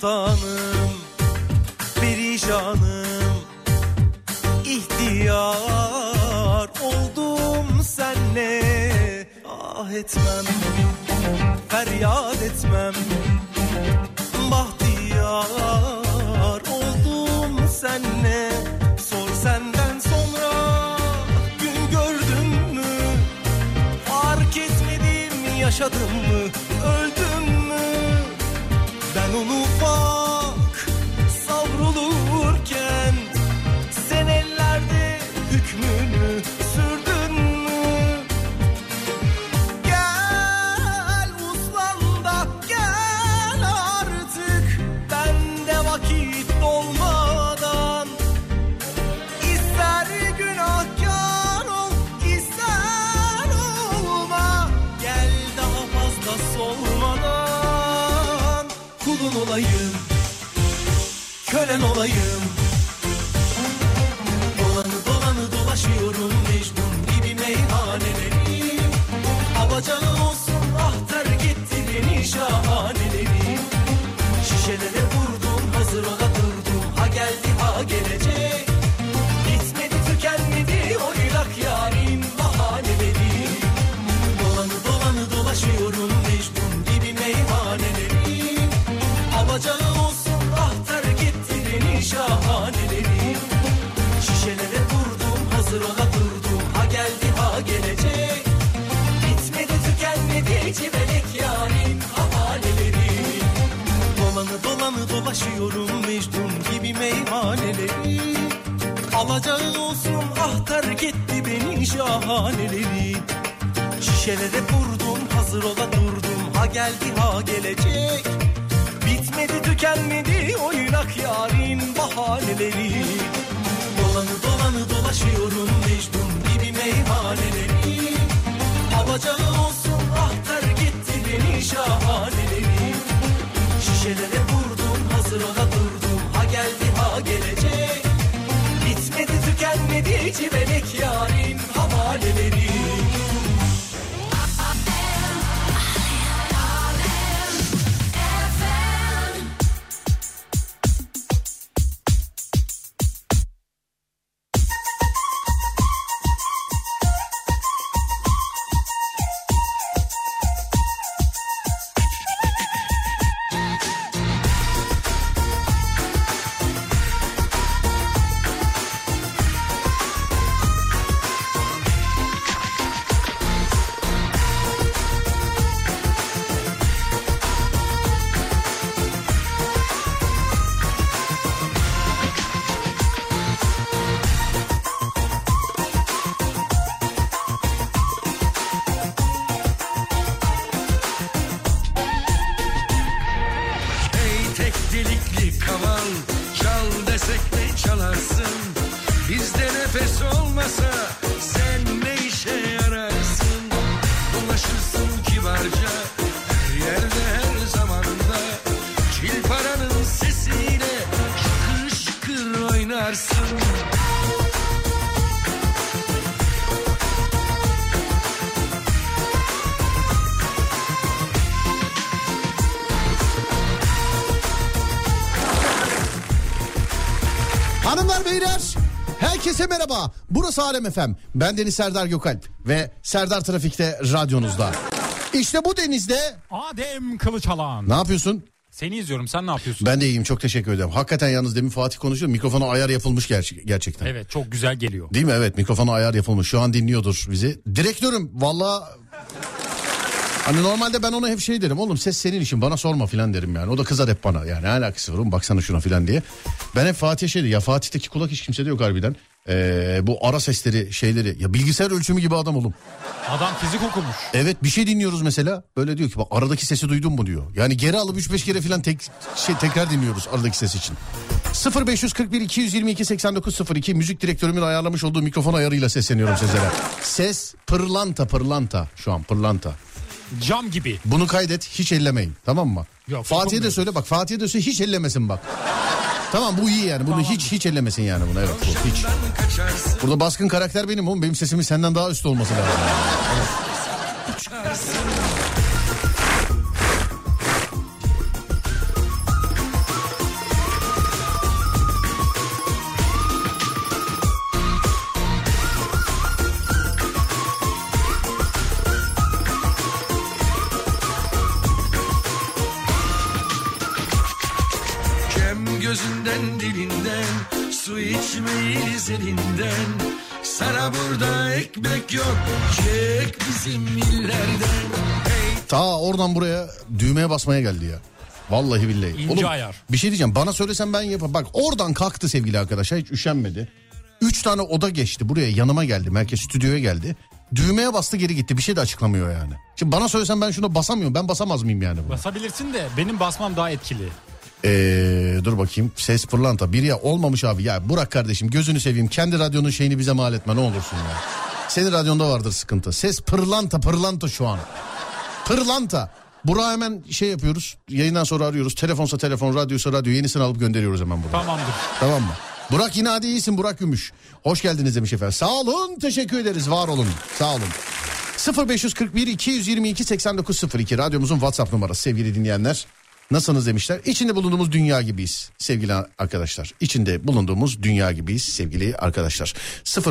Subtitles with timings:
[0.00, 0.90] sultanım
[2.00, 3.06] perişanım.
[4.64, 8.62] İhtiyar oldum senle.
[9.48, 10.44] Ah etmem
[11.68, 12.92] feryat etmem.
[14.50, 15.46] Bahtiyar
[16.70, 18.50] oldum senle.
[19.10, 20.52] Sor senden sonra
[21.60, 22.84] gün gördüm mü?
[24.04, 26.42] Fark etmedim yaşadım mı?
[26.86, 27.86] Öldüm mü?
[29.16, 29.64] Ben onu
[61.68, 62.35] ölen olayım.
[109.36, 113.16] alacağı olsun ah terk etti beni şahaneleri.
[114.00, 116.54] Şişelere vurdum hazır ola durdum.
[116.54, 118.26] Ha geldi ha gelecek.
[119.06, 123.04] Bitmedi tükenmedi oynak yarin bahaneleri.
[123.98, 128.14] Dolanı dolanı dolaşıyorum mecnun gibi meyhaneleri.
[128.96, 132.94] Alacağı olsun ah terk etti beni şahaneleri.
[133.80, 135.75] Şişelere vurdum hazır ola
[140.06, 141.45] sevdi cibelik yari
[229.88, 230.12] merhaba.
[230.30, 231.10] Burası Alem FM.
[231.34, 234.72] Ben Deniz Serdar Gökalp ve Serdar Trafik'te radyonuzda.
[235.34, 236.18] İşte bu denizde
[236.50, 237.88] Adem Kılıçalan.
[237.88, 238.44] ne yapıyorsun?
[238.70, 239.86] Seni izliyorum sen ne yapıyorsun?
[239.86, 240.90] Ben de iyiyim çok teşekkür ederim.
[240.90, 242.30] Hakikaten yalnız demin Fatih konuşuyor.
[242.32, 244.06] Mikrofona ayar yapılmış ger- gerçekten.
[244.06, 245.14] Evet çok güzel geliyor.
[245.14, 245.32] Değil mi?
[245.36, 246.48] Evet mikrofona ayar yapılmış.
[246.48, 247.60] Şu an dinliyordur bizi.
[247.74, 248.88] Direktörüm valla...
[250.44, 251.78] Hani normalde ben ona hep şey derim.
[251.78, 253.72] Oğlum ses senin için bana sorma filan derim yani.
[253.72, 254.44] O da kızar hep bana.
[254.44, 256.22] Yani ne alakası var oğlum baksana şuna filan diye.
[256.76, 257.52] Ben hep Fatih'e şey dedim.
[257.52, 259.16] Ya Fatih'teki kulak hiç kimsede yok harbiden.
[259.48, 261.42] Ee, bu ara sesleri şeyleri.
[261.42, 262.74] Ya bilgisayar ölçümü gibi adam oğlum.
[263.28, 264.16] Adam fizik okumuş.
[264.34, 265.62] Evet bir şey dinliyoruz mesela.
[265.76, 267.42] Böyle diyor ki bak aradaki sesi duydun mu diyor.
[267.56, 270.96] Yani geri alıp 3-5 kere falan tek, şey, tekrar dinliyoruz aradaki ses için.
[271.86, 276.70] 0541 222 8902 müzik direktörümün ayarlamış olduğu mikrofon ayarıyla sesleniyorum sizlere.
[277.02, 279.72] Ses pırlanta pırlanta şu an pırlanta.
[280.42, 280.98] Cam gibi.
[281.04, 282.86] Bunu kaydet hiç ellemeyin tamam mı?
[283.08, 285.40] Yok, Fatih'e de söyle bak Fatih'e de söyle hiç ellemesin bak.
[286.32, 289.04] Tamam bu iyi yani bunu hiç hiç ellemesin yani bunu evet bu hiç.
[290.02, 292.66] Burada baskın karakter benim oğlum benim sesimin senden daha üst olması lazım.
[326.26, 326.66] Oradan buraya
[326.98, 327.98] düğmeye basmaya geldi ya.
[328.50, 329.22] Vallahi billahi.
[329.22, 329.76] İnce ayar.
[329.92, 331.34] Bir şey diyeceğim bana söylesen ben yaparım.
[331.34, 333.68] Bak oradan kalktı sevgili arkadaşlar hiç üşenmedi.
[334.20, 337.16] Üç tane oda geçti buraya yanıma geldi merkez stüdyoya geldi.
[337.54, 339.52] Düğmeye bastı geri gitti bir şey de açıklamıyor yani.
[339.76, 342.10] Şimdi bana söylesen ben şuna basamıyorum ben basamaz mıyım yani buna?
[342.10, 344.08] Basabilirsin de benim basmam daha etkili.
[344.64, 349.38] Ee, dur bakayım ses pırlanta bir ya olmamış abi ya Burak kardeşim gözünü seveyim kendi
[349.38, 351.16] radyonun şeyini bize mal etme ne olursun ya.
[351.68, 352.92] Senin radyonda vardır sıkıntı.
[352.92, 354.58] Ses pırlanta pırlanta şu an.
[355.46, 356.10] Pırlanta.
[356.44, 357.76] Burak'a hemen şey yapıyoruz.
[357.88, 358.74] Yayından sonra arıyoruz.
[358.74, 360.12] Telefonsa telefon, radyosa radyo.
[360.12, 361.32] Yenisini alıp gönderiyoruz hemen buraya.
[361.32, 361.74] Tamamdır.
[362.00, 362.32] Tamam mı?
[362.70, 364.12] Burak yine hadi iyisin Burak Gümüş.
[364.42, 365.32] Hoş geldiniz demiş efendim.
[365.32, 368.68] Sağ olun teşekkür ederiz var olun sağ olun.
[368.68, 372.86] 0541 222 8902 radyomuzun WhatsApp numarası sevgili dinleyenler.
[373.30, 374.00] Nasılsınız demişler.
[374.04, 376.72] İçinde bulunduğumuz dünya gibiyiz sevgili arkadaşlar.
[376.80, 379.54] İçinde bulunduğumuz dünya gibiyiz sevgili arkadaşlar.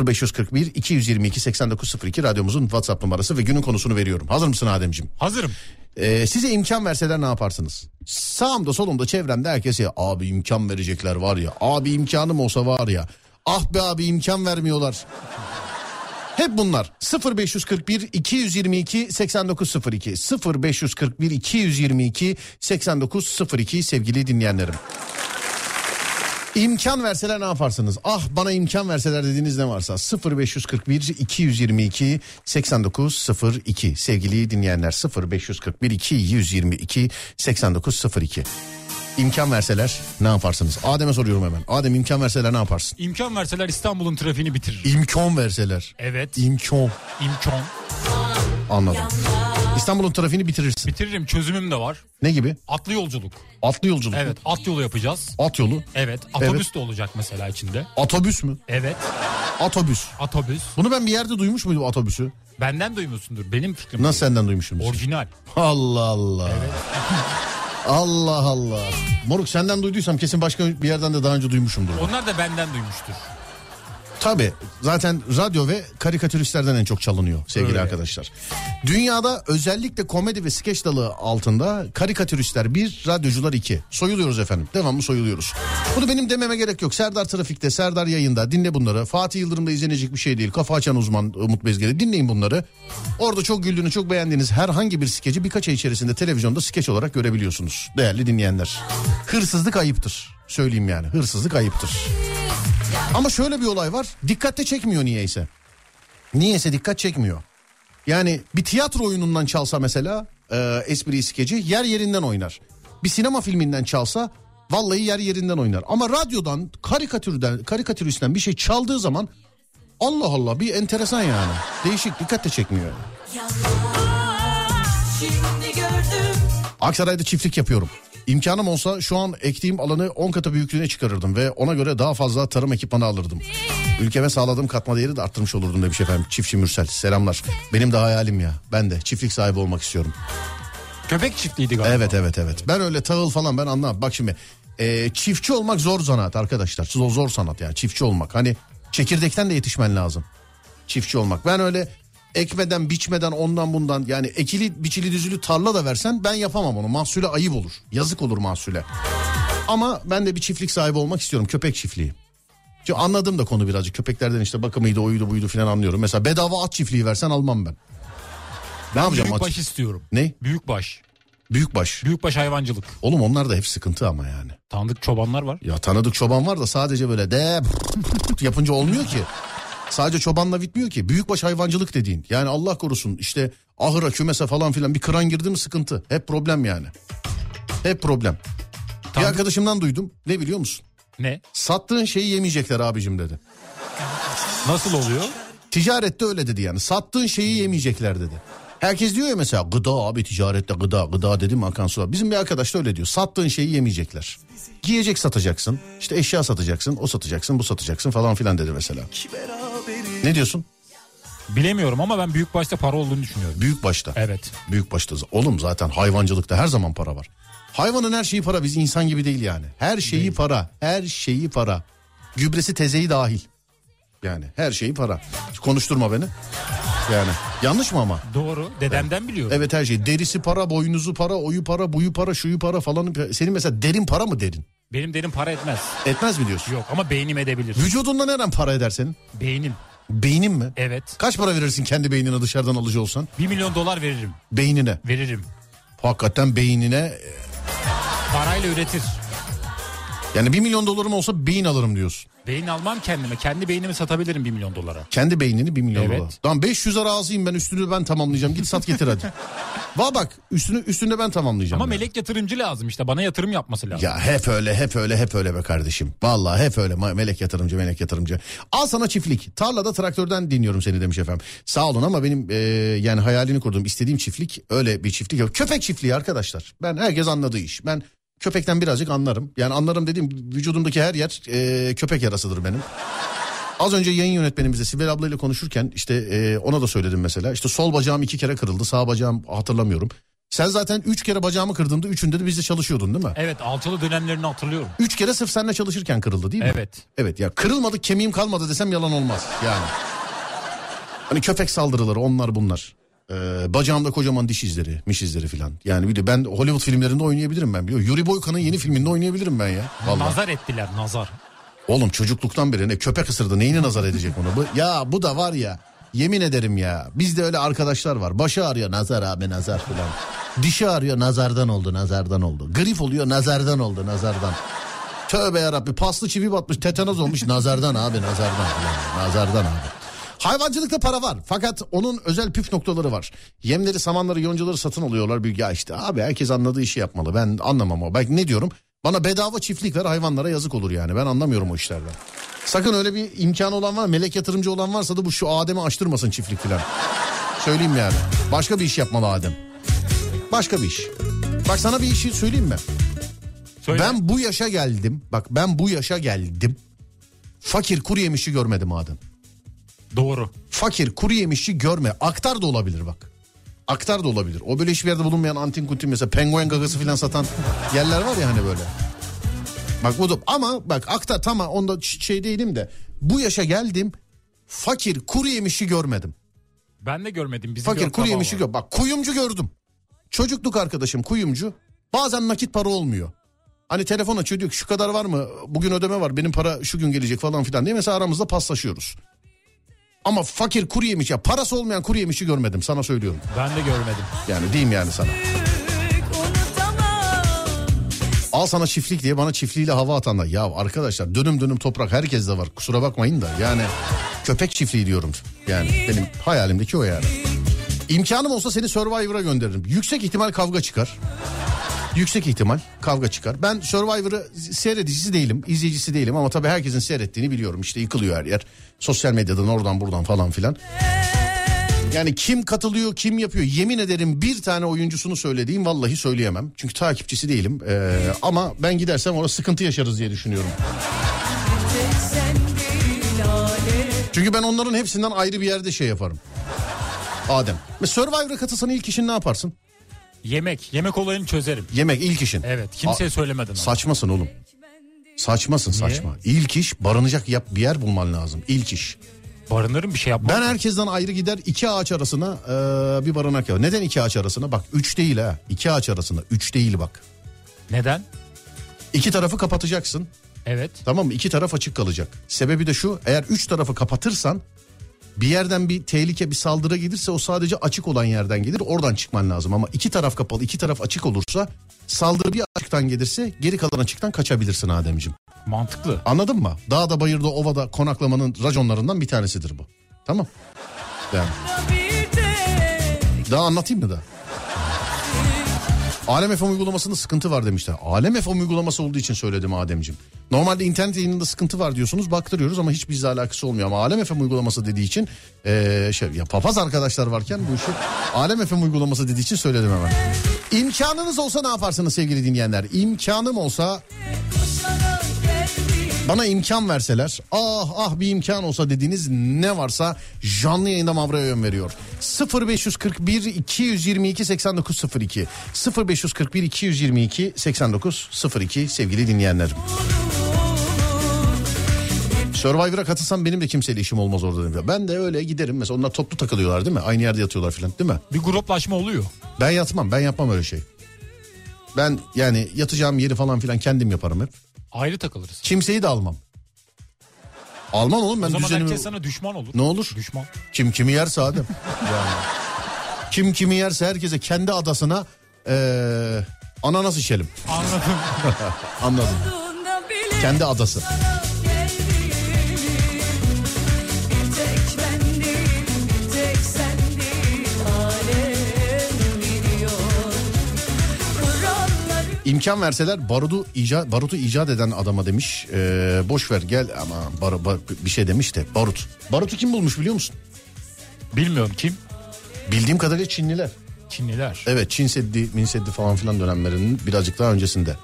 [0.06, 4.26] 0541 222 8902 radyomuzun WhatsApp numarası ve günün konusunu veriyorum.
[4.28, 5.10] Hazır mısın Ademciğim?
[5.18, 5.52] Hazırım.
[5.96, 7.88] Ee, size imkan verseler ne yaparsınız?
[8.06, 11.52] Sağımda solumda çevremde herkes ya abi imkan verecekler var ya.
[11.60, 13.08] Abi imkanım olsa var ya.
[13.46, 15.06] Ah be abi imkan vermiyorlar.
[16.36, 16.92] Hep bunlar.
[17.24, 20.14] 0541 222 8902
[20.60, 24.74] 0541 222 8902 sevgili dinleyenlerim.
[26.54, 27.98] İmkan verseler ne yaparsınız?
[28.04, 29.96] Ah bana imkan verseler dediğiniz ne varsa.
[30.30, 35.02] 0541 222 8902 sevgili dinleyenler.
[35.30, 38.42] 0541 222 8902
[39.18, 40.78] İmkan verseler ne yaparsınız?
[40.84, 41.62] Adem'e soruyorum hemen.
[41.68, 42.96] Adem imkan verseler ne yaparsın?
[43.00, 44.98] İmkan verseler İstanbul'un trafiğini bitiririm.
[44.98, 45.94] İmkan verseler.
[45.98, 46.38] Evet.
[46.38, 46.90] İmkan.
[47.20, 47.60] İmkan.
[48.70, 49.00] Anladım.
[49.76, 50.86] İstanbul'un trafiğini bitirirsin.
[50.92, 51.98] Bitiririm çözümüm de var.
[52.22, 52.56] Ne gibi?
[52.68, 53.32] Atlı yolculuk.
[53.62, 54.18] Atlı yolculuk.
[54.18, 55.34] Evet at yolu yapacağız.
[55.38, 55.82] At yolu.
[55.94, 57.86] Evet otobüs de olacak mesela içinde.
[57.96, 58.56] Otobüs mü?
[58.68, 58.96] Evet
[59.60, 60.04] Otobüs.
[60.20, 60.62] otobüs.
[60.76, 62.32] Bunu ben bir yerde duymuş muydum otobüsü?
[62.60, 64.02] Benden duymuşsundur benim fikrim.
[64.02, 64.80] Nasıl senden duymuşum?
[64.80, 65.26] Orijinal.
[65.56, 66.50] Allah Allah.
[67.88, 68.80] Allah Allah.
[69.26, 71.92] Moruk senden duyduysam kesin başka bir yerden de daha önce duymuşumdur.
[72.08, 73.14] Onlar da benden duymuştur.
[74.20, 77.80] Tabii zaten radyo ve karikatüristlerden en çok çalınıyor sevgili Öyle.
[77.80, 78.32] arkadaşlar.
[78.86, 83.80] Dünyada özellikle komedi ve skeç dalı altında karikatüristler bir, radyocular iki.
[83.90, 84.68] Soyuluyoruz efendim.
[84.74, 85.52] Devamlı soyuluyoruz.
[85.96, 86.94] Bunu benim dememe gerek yok.
[86.94, 89.04] Serdar Trafik'te, Serdar yayında dinle bunları.
[89.04, 90.50] Fatih Yıldırım'da izlenecek bir şey değil.
[90.50, 92.64] Kafa açan uzman Umut Bezgeri dinleyin bunları.
[93.18, 97.88] Orada çok güldüğünü, çok beğendiğiniz herhangi bir skeci birkaç ay içerisinde televizyonda skeç olarak görebiliyorsunuz.
[97.96, 98.80] Değerli dinleyenler.
[99.26, 100.36] Hırsızlık ayıptır.
[100.48, 101.06] Söyleyeyim yani.
[101.06, 101.90] Hırsızlık ayıptır.
[103.14, 104.06] Ama şöyle bir olay var.
[104.28, 105.48] Dikkatte çekmiyor niyeyse.
[106.34, 107.42] Niyeyse dikkat çekmiyor.
[108.06, 112.60] Yani bir tiyatro oyunundan çalsa mesela e, espri skeci yer yerinden oynar.
[113.04, 114.30] Bir sinema filminden çalsa
[114.70, 115.84] vallahi yer yerinden oynar.
[115.86, 119.28] Ama radyodan karikatürden karikatüristten bir şey çaldığı zaman
[120.00, 121.52] Allah Allah bir enteresan yani.
[121.84, 122.92] Değişik dikkat de çekmiyor.
[125.74, 126.40] Gördüm
[126.80, 127.88] Aksaray'da çiftlik yapıyorum.
[128.26, 132.48] İmkanım olsa şu an ektiğim alanı 10 katı büyüklüğüne çıkarırdım ve ona göre daha fazla
[132.48, 133.40] tarım ekipmanı alırdım.
[134.00, 136.26] Ülkeme sağladığım katma değeri de arttırmış olurdum demiş efendim.
[136.30, 137.42] Çiftçi Mürsel selamlar.
[137.72, 138.54] Benim de hayalim ya.
[138.72, 140.12] Ben de çiftlik sahibi olmak istiyorum.
[141.08, 141.94] Köpek çiftliğiydi galiba.
[141.94, 142.64] Evet evet evet.
[142.68, 144.02] Ben öyle tahıl falan ben anlamam.
[144.02, 144.36] Bak şimdi
[144.78, 146.84] e, çiftçi olmak zor zanaat arkadaşlar.
[146.84, 148.34] Zor, zor sanat yani çiftçi olmak.
[148.34, 148.56] Hani
[148.92, 150.24] çekirdekten de yetişmen lazım.
[150.86, 151.46] Çiftçi olmak.
[151.46, 151.88] Ben öyle
[152.36, 156.88] ekmeden biçmeden ondan bundan yani ekili biçili düzülü tarla da versen ben yapamam onu.
[156.88, 157.72] Mahsule ayıp olur.
[157.92, 158.84] Yazık olur mahsule.
[159.68, 161.46] Ama ben de bir çiftlik sahibi olmak istiyorum.
[161.46, 162.12] Köpek çiftliği.
[162.84, 163.94] Çünkü anladım da konu birazcık.
[163.94, 166.00] Köpeklerden işte bakımıydı, oyuydu, buydu falan anlıyorum.
[166.00, 167.76] Mesela bedava at çiftliği versen almam ben.
[168.94, 169.40] Ne yapacağım at?
[169.40, 170.02] Büyükbaş istiyorum.
[170.12, 170.32] Ne?
[170.42, 171.00] Büyükbaş.
[171.50, 172.04] Büyükbaş.
[172.04, 172.84] Büyükbaş hayvancılık.
[173.02, 174.50] Oğlum onlar da hep sıkıntı ama yani.
[174.68, 175.58] Tanıdık çobanlar var.
[175.62, 177.60] Ya tanıdık çoban var da sadece böyle de
[178.40, 179.18] yapınca olmuyor ki.
[179.90, 181.08] Sadece çobanla bitmiyor ki.
[181.08, 182.26] Büyükbaş hayvancılık dediğin.
[182.30, 186.02] Yani Allah korusun işte ahıra kümese falan filan bir kıran girdi mi sıkıntı.
[186.08, 186.86] Hep problem yani.
[187.82, 188.38] Hep problem.
[189.04, 190.10] Bir Tanıdık- arkadaşımdan duydum.
[190.26, 190.86] Ne biliyor musun?
[191.18, 191.40] Ne?
[191.52, 193.40] Sattığın şeyi yemeyecekler abicim dedi.
[194.68, 195.24] Nasıl oluyor?
[195.70, 196.80] Ticarette öyle dedi yani.
[196.80, 198.34] Sattığın şeyi yemeyecekler dedi.
[198.80, 202.12] Herkes diyor ya mesela gıda abi ticarette gıda gıda dedim akan sular.
[202.12, 203.06] Bizim bir arkadaş da öyle diyor.
[203.06, 204.38] Sattığın şeyi yemeyecekler.
[204.82, 205.80] Giyecek satacaksın.
[206.00, 206.98] işte eşya satacaksın.
[207.00, 209.02] O satacaksın bu satacaksın falan filan dedi mesela.
[210.24, 210.64] Ne diyorsun?
[211.48, 213.60] Bilemiyorum ama ben büyükbaşta para olduğunu düşünüyorum.
[213.60, 214.12] Büyük başta.
[214.16, 214.50] Evet.
[214.70, 215.16] Büyük başta.
[215.32, 217.28] Oğlum zaten hayvancılıkta her zaman para var.
[217.72, 218.62] Hayvanın her şeyi para.
[218.62, 219.66] Biz insan gibi değil yani.
[219.78, 220.70] Her şeyi para.
[220.80, 221.82] Her şeyi para.
[222.36, 223.40] Gübresi tezeyi dahil.
[224.22, 225.20] Yani her şeyi para.
[225.62, 226.24] Konuşturma beni.
[227.12, 227.30] Yani
[227.62, 228.20] yanlış mı ama?
[228.34, 228.70] Doğru.
[228.80, 229.52] Dedemden biliyorum.
[229.56, 230.06] Evet her şey.
[230.06, 233.14] Derisi para, boynuzu para, oyu para, buyu para, şuyu para falan.
[233.32, 234.64] Senin mesela derin para mı derin?
[234.92, 235.80] Benim derim para etmez.
[236.06, 236.72] Etmez mi diyorsun?
[236.72, 237.76] Yok ama beynim edebilir.
[237.76, 239.16] Vücudunda neren para eder senin?
[239.40, 239.72] Beynim.
[240.10, 240.72] Beynin mi?
[240.76, 241.02] Evet.
[241.18, 243.28] Kaç para verirsin kendi beynine dışarıdan alıcı olsan?
[243.38, 244.30] Bir milyon dolar veririm.
[244.52, 244.98] Beynine.
[245.08, 245.44] Veririm.
[246.02, 247.12] Hakikaten beynine
[248.32, 249.02] Parayla üretir.
[250.34, 252.30] yani bir milyon dolarım olsa beyin alırım diyorsun.
[252.46, 253.36] Beyin almam kendime.
[253.36, 255.04] Kendi beynimi satabilirim bir milyon dolara.
[255.10, 256.18] Kendi beynini bir milyon Evet.
[256.20, 256.32] dolar.
[256.42, 258.54] Tamam 500'e razıyım ben üstünü ben tamamlayacağım.
[258.54, 259.32] Git sat getir hadi.
[259.96, 261.82] Va bak üstünü üstünde ben tamamlayacağım.
[261.82, 261.98] Ama ya.
[261.98, 263.06] melek yatırımcı lazım işte.
[263.06, 264.04] Bana yatırım yapması lazım.
[264.04, 266.12] Ya hep öyle hep öyle hep öyle be kardeşim.
[266.22, 268.38] Vallahi hep öyle melek yatırımcı melek yatırımcı.
[268.72, 269.56] Al sana çiftlik.
[269.56, 271.46] Tarlada traktörden dinliyorum seni demiş efendim.
[271.64, 272.54] Sağ olun ama benim e,
[273.00, 275.54] yani hayalini kurduğum istediğim çiftlik öyle bir çiftlik yok.
[275.54, 276.74] Köpek çiftliği arkadaşlar.
[276.82, 277.86] Ben herkes anladığı iş.
[277.86, 278.02] Ben
[278.40, 279.52] köpekten birazcık anlarım.
[279.56, 282.82] Yani anlarım dediğim vücudumdaki her yer e, köpek yarasıdır benim.
[283.80, 287.52] Az önce yayın yönetmenimizle Sibel ablayla konuşurken işte e, ona da söyledim mesela.
[287.52, 290.08] İşte sol bacağım iki kere kırıldı sağ bacağım hatırlamıyorum.
[290.50, 293.32] Sen zaten üç kere bacağımı kırdığında üçünde de bizde çalışıyordun değil mi?
[293.36, 294.88] Evet alçalı dönemlerini hatırlıyorum.
[294.98, 296.70] Üç kere sırf seninle çalışırken kırıldı değil mi?
[296.74, 296.88] Evet.
[297.18, 299.84] Evet ya kırılmadı kemiğim kalmadı desem yalan olmaz yani.
[301.28, 302.96] Hani köpek saldırıları onlar bunlar.
[303.30, 303.34] Ee,
[303.74, 305.72] bacağımda kocaman diş izleri, miş izleri filan.
[305.84, 308.00] Yani bir de ben Hollywood filmlerinde oynayabilirim ben biliyor.
[308.02, 309.84] Yuri Boyka'nın yeni filminde oynayabilirim ben ya.
[310.06, 310.18] Vallahi.
[310.18, 311.28] Nazar ettiler nazar.
[311.88, 314.46] Oğlum çocukluktan beri ne köpek ısırdı neyine nazar edecek onu?
[314.56, 315.78] Bu, ya bu da var ya
[316.14, 318.38] yemin ederim ya bizde öyle arkadaşlar var.
[318.38, 320.08] Başı ağrıyor nazar abi nazar filan.
[320.62, 322.72] Dişi ağrıyor nazardan oldu nazardan oldu.
[322.72, 324.52] Grip oluyor nazardan oldu nazardan.
[325.28, 329.26] Tövbe yarabbi paslı çivi batmış tetanoz olmuş nazardan abi nazardan filan.
[329.28, 329.88] Nazardan abi.
[330.38, 333.32] Hayvancılıkta para var fakat onun özel püf noktaları var.
[333.62, 335.56] Yemleri, samanları, yoncaları satın alıyorlar.
[335.58, 337.34] Ya işte abi herkes anladığı işi yapmalı.
[337.34, 338.14] Ben anlamam o.
[338.14, 338.70] Belki ne diyorum?
[339.04, 341.16] Bana bedava çiftlik ver hayvanlara yazık olur yani.
[341.16, 342.12] Ben anlamıyorum o işlerden.
[342.64, 346.30] Sakın öyle bir imkanı olan var melek yatırımcı olan varsa da bu şu Adem'i açtırmasın
[346.30, 346.80] çiftlik falan.
[347.64, 348.14] Söyleyeyim yani.
[348.52, 349.56] Başka bir iş yapmalı Adem.
[350.52, 351.00] Başka bir iş.
[351.68, 352.76] Bak sana bir işi söyleyeyim mi?
[353.82, 354.02] Söyle.
[354.02, 355.22] Ben bu yaşa geldim.
[355.32, 356.76] Bak ben bu yaşa geldim.
[357.60, 359.18] Fakir kuru yemişi görmedim Adem.
[360.16, 360.50] Doğru.
[360.70, 362.10] Fakir kuru yemişi görme.
[362.20, 363.30] Aktar da olabilir bak.
[363.88, 364.62] Aktar da olabilir.
[364.66, 367.46] O böyle hiçbir yerde bulunmayan antin kuntin mesela penguen gagası falan satan
[367.94, 368.80] yerler var ya hani böyle.
[370.04, 372.90] Bak bu da ama bak aktar tamam onda şey değilim de
[373.20, 374.12] bu yaşa geldim
[374.66, 376.34] fakir kuru yemişi görmedim.
[377.00, 377.74] Ben de görmedim.
[377.74, 378.72] Bizim Fakir kuru yemişi gör.
[378.72, 379.70] Bak kuyumcu gördüm.
[380.30, 381.74] Çocukluk arkadaşım kuyumcu.
[382.12, 383.30] Bazen nakit para olmuyor.
[383.88, 385.46] Hani telefon açıyor diyor ki şu kadar var mı?
[385.68, 389.16] Bugün ödeme var benim para şu gün gelecek falan filan diye mesela aramızda paslaşıyoruz.
[390.26, 393.40] Ama fakir kuru yemiş ya parası olmayan kuru yemişi görmedim sana söylüyorum.
[393.56, 394.24] Ben de görmedim.
[394.48, 395.28] Yani diyeyim yani sana.
[398.52, 400.46] Al sana çiftlik diye bana çiftliğiyle hava atanlar.
[400.46, 403.82] Ya arkadaşlar dönüm dönüm toprak herkes de var kusura bakmayın da yani
[404.44, 405.32] köpek çiftliği diyorum.
[405.68, 407.24] Yani benim hayalimdeki o yani.
[408.08, 409.82] İmkanım olsa seni Survivor'a gönderirim.
[409.86, 411.18] Yüksek ihtimal kavga çıkar.
[412.16, 413.62] Yüksek ihtimal kavga çıkar.
[413.62, 417.80] Ben Survivor'ı seyredicisi değilim, izleyicisi değilim ama tabii herkesin seyrettiğini biliyorum.
[417.80, 418.66] İşte yıkılıyor her yer.
[419.00, 420.76] Sosyal medyadan oradan buradan falan filan.
[422.14, 423.64] Yani kim katılıyor, kim yapıyor?
[423.64, 426.72] Yemin ederim bir tane oyuncusunu söylediğim vallahi söyleyemem.
[426.76, 427.80] Çünkü takipçisi değilim.
[427.88, 430.70] Ee, ama ben gidersem orada sıkıntı yaşarız diye düşünüyorum.
[434.32, 436.38] Çünkü ben onların hepsinden ayrı bir yerde şey yaparım.
[437.48, 437.76] Adem.
[438.00, 439.72] Mesela Survivor'a katılsan ilk işin ne yaparsın?
[440.44, 440.92] Yemek.
[440.92, 441.86] Yemek olayını çözerim.
[441.92, 442.62] Yemek ilk işin.
[442.62, 442.90] Evet.
[442.96, 443.74] Kimseye A- söylemeden.
[443.74, 444.48] Saçmasın oğlum.
[445.36, 446.36] Saçmasın saçma.
[446.44, 448.62] İlk iş barınacak yap bir yer bulman lazım.
[448.68, 449.16] İlk iş.
[449.70, 450.48] Barınırım bir şey yapmam.
[450.48, 453.82] Ben herkesten ayrı gider iki ağaç arasına eee, bir barınak yapar.
[453.82, 454.72] Neden iki ağaç arasına?
[454.72, 455.58] Bak üç değil ha.
[455.68, 456.40] İki ağaç arasına.
[456.50, 457.20] Üç değil bak.
[457.90, 458.24] Neden?
[459.12, 460.28] İki tarafı kapatacaksın.
[460.66, 460.90] Evet.
[461.04, 461.32] Tamam mı?
[461.32, 462.28] İki taraf açık kalacak.
[462.48, 463.20] Sebebi de şu.
[463.26, 464.60] Eğer üç tarafı kapatırsan
[465.36, 468.82] bir yerden bir tehlike bir saldırı gelirse o sadece açık olan yerden gelir.
[468.86, 469.74] Oradan çıkman lazım.
[469.74, 471.68] Ama iki taraf kapalı iki taraf açık olursa
[472.06, 475.36] saldırı bir açıktan gelirse geri kalan açıktan kaçabilirsin Ademciğim.
[475.66, 476.20] Mantıklı.
[476.24, 476.76] Anladın mı?
[476.90, 479.82] Dağda bayırda ovada konaklamanın raconlarından bir tanesidir bu.
[480.26, 480.46] Tamam.
[481.32, 481.48] Yani.
[483.50, 484.22] Daha anlatayım mı da?
[486.28, 487.96] Alem FM uygulamasında sıkıntı var demişler.
[488.02, 490.18] Alem FM uygulaması olduğu için söyledim Ademciğim.
[490.50, 493.86] Normalde internet yayınında sıkıntı var diyorsunuz baktırıyoruz ama hiç bizle alakası olmuyor.
[493.86, 495.28] Ama Alem FM uygulaması dediği için
[495.66, 497.84] eee, şey ya papaz arkadaşlar varken bu işi
[498.34, 500.12] Alem FM uygulaması dediği için söyledim hemen.
[500.82, 502.84] İmkanınız olsa ne yaparsınız sevgili dinleyenler?
[502.92, 504.02] İmkanım olsa
[506.28, 510.16] bana imkan verseler ah ah bir imkan olsa dediğiniz ne varsa
[510.62, 511.92] canlı yayında Mavra'ya yön veriyor.
[512.70, 515.46] 0541 222 8902
[516.08, 519.76] 0541 222 8902 sevgili dinleyenlerim.
[522.66, 524.84] Survivor'a katılsam benim de kimseyle işim olmaz orada dedim.
[524.88, 527.02] Ben de öyle giderim mesela onlar toplu takılıyorlar değil mi?
[527.02, 528.18] Aynı yerde yatıyorlar falan değil mi?
[528.32, 529.24] Bir gruplaşma oluyor.
[529.60, 530.80] Ben yatmam ben yapmam öyle şey.
[531.96, 534.48] Ben yani yatacağım yeri falan filan kendim yaparım hep.
[534.92, 535.60] Ayrı takılırız.
[535.60, 536.36] Kimseyi de almam.
[537.92, 538.88] Almam oğlum ben o zaman düzenimi...
[538.88, 539.68] herkes sana düşman olur.
[539.74, 540.10] Ne olur?
[540.16, 540.44] Düşman.
[540.72, 541.66] Kim kimi yerse Adem.
[542.12, 542.30] yani.
[543.30, 545.26] Kim kimi yerse herkese kendi adasına
[545.68, 546.46] eee
[546.82, 547.48] ananas içelim.
[547.68, 548.00] Anladım.
[549.02, 549.36] Anladım.
[550.40, 551.02] Kendi adası.
[562.46, 565.66] İmkan verseler barutu icat, barutu icat eden adama demiş.
[565.72, 569.08] Eee boş ver gel ama bar, bar- bir şey demiş de barut.
[569.32, 570.36] Barutu kim bulmuş biliyor musun?
[571.36, 571.96] Bilmiyorum kim?
[572.72, 573.70] Bildiğim kadarıyla Çinliler.
[574.10, 574.64] Çinliler.
[574.66, 577.96] Evet Çin Seddi, Min Seddi falan filan dönemlerinin birazcık daha öncesinde.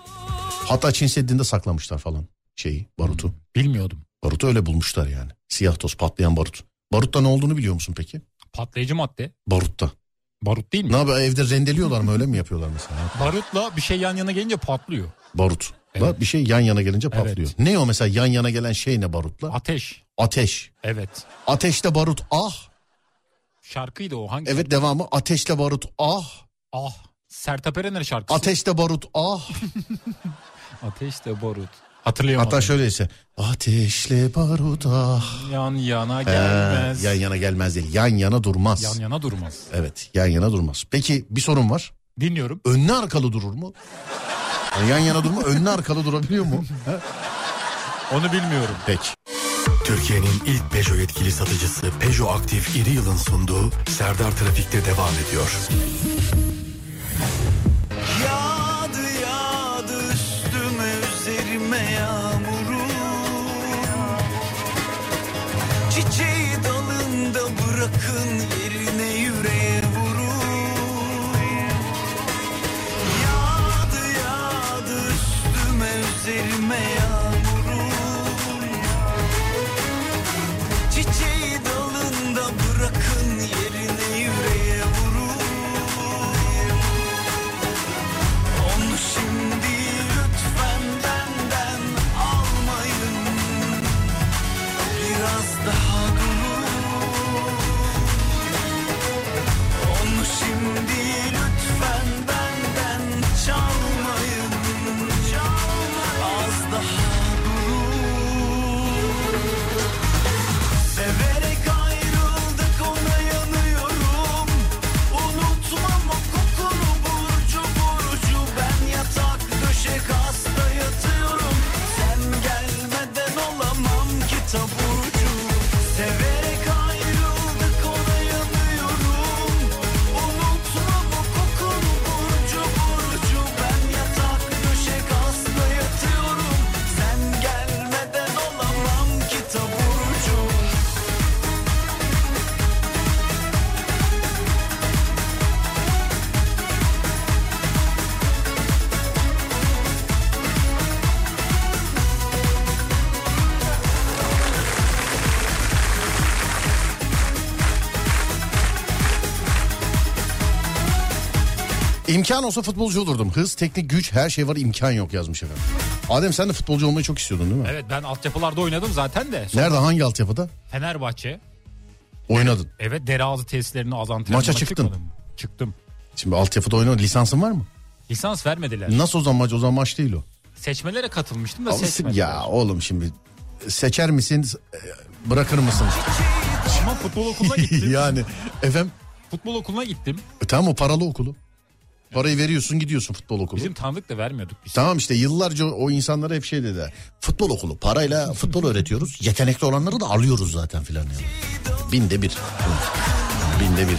[0.68, 2.24] Hatta Çin Seddi'nde saklamışlar falan
[2.56, 3.34] şeyi barutu.
[3.56, 3.98] Bilmiyordum.
[4.24, 5.30] Barutu öyle bulmuşlar yani.
[5.48, 6.64] Siyah toz patlayan barut.
[6.92, 8.20] Barutta ne olduğunu biliyor musun peki?
[8.52, 9.32] Patlayıcı madde.
[9.46, 9.90] Barutta.
[10.42, 10.92] Barut değil mi?
[10.92, 13.00] Ne yapıyor evde rendeliyorlar mı öyle mi yapıyorlar mesela?
[13.20, 15.08] Barutla bir şey yan yana gelince patlıyor.
[15.34, 15.70] Barut.
[15.94, 16.20] Evet.
[16.20, 17.24] Bir şey yan yana gelince Evet.
[17.26, 17.50] patlıyor.
[17.58, 19.52] Ne o mesela yan yana gelen şey ne barutla?
[19.52, 20.02] Ateş.
[20.18, 20.70] Ateş.
[20.82, 21.08] Evet.
[21.46, 22.68] Ateşte barut ah.
[23.62, 24.50] Şarkıydı o hangi?
[24.50, 26.30] Evet devamı ateşle barut ah.
[26.72, 26.94] Ah.
[27.28, 28.36] Sertab Erener şarkısı.
[28.38, 29.50] Ateşte barut ah.
[30.82, 31.70] Ateş de barut.
[32.04, 32.50] Hatırlayamadım.
[32.50, 33.08] Hatta şöyleyse.
[33.36, 35.50] Ateşle barut ah.
[35.52, 37.04] Yan yana Ee, gelmez.
[37.04, 37.94] yan yana gelmez değil.
[37.94, 38.82] Yan yana durmaz.
[38.82, 39.54] Yan yana durmaz.
[39.72, 40.84] Evet yan yana durmaz.
[40.90, 41.92] Peki bir sorun var.
[42.20, 42.60] Dinliyorum.
[42.64, 43.72] Önlü arkalı durur mu?
[44.78, 46.64] Yani yan yana durma önlü arkalı durabiliyor mu?
[48.14, 48.74] Onu bilmiyorum.
[48.86, 49.08] Peki.
[49.84, 55.58] Türkiye'nin ilk Peugeot yetkili satıcısı Peugeot Aktif İri Yıl'ın sunduğu Serdar Trafik'te devam ediyor.
[162.12, 163.30] İmkan olsa futbolcu olurdum.
[163.30, 165.62] Hız, teknik, güç her şey var imkan yok yazmış efendim.
[166.10, 167.66] Adem sen de futbolcu olmayı çok istiyordun değil mi?
[167.70, 169.48] Evet ben altyapılarda oynadım zaten de.
[169.48, 170.48] Sonra Nerede hangi altyapıda?
[170.70, 171.40] Fenerbahçe.
[172.28, 172.68] Oynadın.
[172.78, 174.74] Evet Dereazı tesislerine az antrenmana Maça çıktın.
[174.84, 175.02] çıkmadım.
[175.36, 175.74] Çıktım.
[176.16, 176.98] Şimdi altyapıda oynadın.
[176.98, 177.66] Lisansın var mı?
[178.10, 178.98] Lisans vermediler.
[178.98, 179.52] Nasıl o zaman maç?
[179.52, 180.22] O zaman maç değil o.
[180.54, 182.20] Seçmelere katılmıştım da Ama seçmediler.
[182.28, 183.12] ya oğlum şimdi
[183.68, 184.78] seçer misin e,
[185.30, 185.86] bırakır mısın?
[186.82, 187.90] Ama futbol okuluna gittim.
[187.92, 188.22] yani
[188.62, 188.92] efendim
[189.30, 190.20] Futbol okuluna gittim.
[190.42, 191.34] e, tamam o paralı okulu.
[192.14, 193.56] Parayı veriyorsun gidiyorsun futbol okulu.
[193.60, 194.72] Bizim tanıdık da vermiyorduk biz.
[194.72, 196.92] Tamam işte yıllarca o insanlara hep şey dediler.
[197.20, 199.18] Futbol okulu parayla futbol öğretiyoruz.
[199.20, 201.02] Yetenekli olanları da alıyoruz zaten filan.
[201.02, 201.92] Yani.
[201.92, 202.32] Binde bir.
[203.60, 203.98] Binde bir.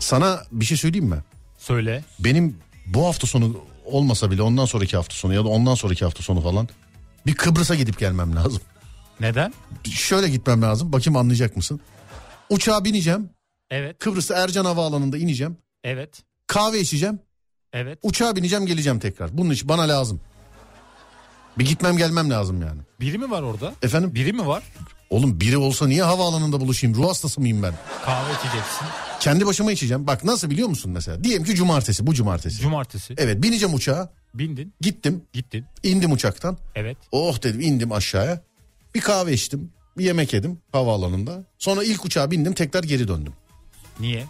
[0.00, 1.24] Sana bir şey söyleyeyim mi?
[1.58, 2.04] Söyle.
[2.18, 2.56] Benim
[2.86, 6.40] bu hafta sonu olmasa bile ondan sonraki hafta sonu ya da ondan sonraki hafta sonu
[6.40, 6.68] falan
[7.26, 8.60] bir Kıbrıs'a gidip gelmem lazım.
[9.20, 9.54] Neden?
[9.90, 10.92] Şöyle gitmem lazım.
[10.92, 11.80] Bakayım anlayacak mısın?
[12.50, 13.30] Uçağa bineceğim.
[13.70, 13.98] Evet.
[13.98, 15.56] Kıbrıs'ta Ercan Havaalanı'nda ineceğim.
[15.84, 16.22] Evet.
[16.46, 17.18] Kahve içeceğim.
[17.72, 17.98] Evet.
[18.02, 19.38] Uçağa bineceğim geleceğim tekrar.
[19.38, 20.20] Bunun için bana lazım.
[21.58, 22.80] Bir gitmem gelmem lazım yani.
[23.00, 23.74] Biri mi var orada?
[23.82, 24.14] Efendim?
[24.14, 24.62] Biri mi var?
[25.10, 26.96] Oğlum biri olsa niye havaalanında buluşayım?
[26.96, 27.74] Ruh hastası mıyım ben?
[28.04, 28.86] Kahve içeceksin.
[29.20, 30.06] Kendi başıma içeceğim.
[30.06, 31.24] Bak nasıl biliyor musun mesela?
[31.24, 32.60] Diyelim ki cumartesi bu cumartesi.
[32.62, 33.14] Cumartesi.
[33.18, 34.12] Evet bineceğim uçağa.
[34.34, 34.74] Bindin.
[34.80, 35.22] Gittim.
[35.32, 35.64] Gittin.
[35.82, 36.58] indim uçaktan.
[36.74, 36.96] Evet.
[37.12, 38.40] Oh dedim indim aşağıya.
[38.94, 39.72] Bir kahve içtim.
[39.98, 41.44] Bir yemek yedim havaalanında.
[41.58, 43.32] Sonra ilk uçağa bindim tekrar geri döndüm.
[44.00, 44.24] Niye?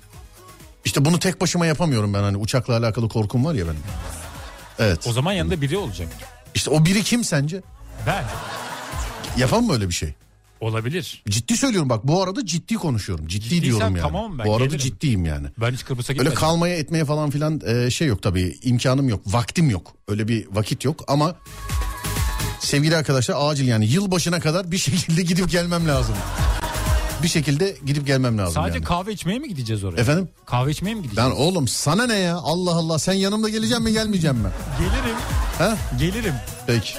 [0.84, 3.82] İşte bunu tek başıma yapamıyorum ben hani uçakla alakalı korkum var ya benim.
[4.78, 5.06] Evet.
[5.06, 6.08] O zaman yanında biri olacak.
[6.54, 7.62] İşte o biri kim sence?
[8.06, 8.24] Ben.
[9.38, 10.14] Yapamam mı öyle bir şey?
[10.60, 11.22] Olabilir.
[11.28, 13.26] Ciddi söylüyorum bak bu arada ciddi konuşuyorum.
[13.26, 14.02] Ciddi Ciddiysen diyorum yani.
[14.02, 14.78] tamam ben bu arada gelirim.
[14.80, 15.46] ciddiyim yani.
[15.58, 16.40] Ben hiç Kıbrıs'a Öyle gitmedim.
[16.40, 20.84] kalmaya etmeye falan filan e, şey yok tabii imkanım yok vaktim yok öyle bir vakit
[20.84, 21.34] yok ama
[22.60, 26.14] sevgili arkadaşlar acil yani yılbaşına kadar bir şekilde gidip gelmem lazım.
[27.22, 28.84] Bir şekilde gidip gelmem lazım Sadece yani.
[28.84, 30.00] kahve içmeye mi gideceğiz oraya?
[30.00, 30.28] Efendim?
[30.46, 31.30] Kahve içmeye mi gideceğiz?
[31.30, 34.48] Ben oğlum sana ne ya Allah Allah sen yanımda geleceğim mi gelmeyeceğim mi?
[34.78, 35.16] Gelirim.
[35.58, 35.76] Ha?
[35.98, 36.34] Gelirim.
[36.66, 36.94] Peki.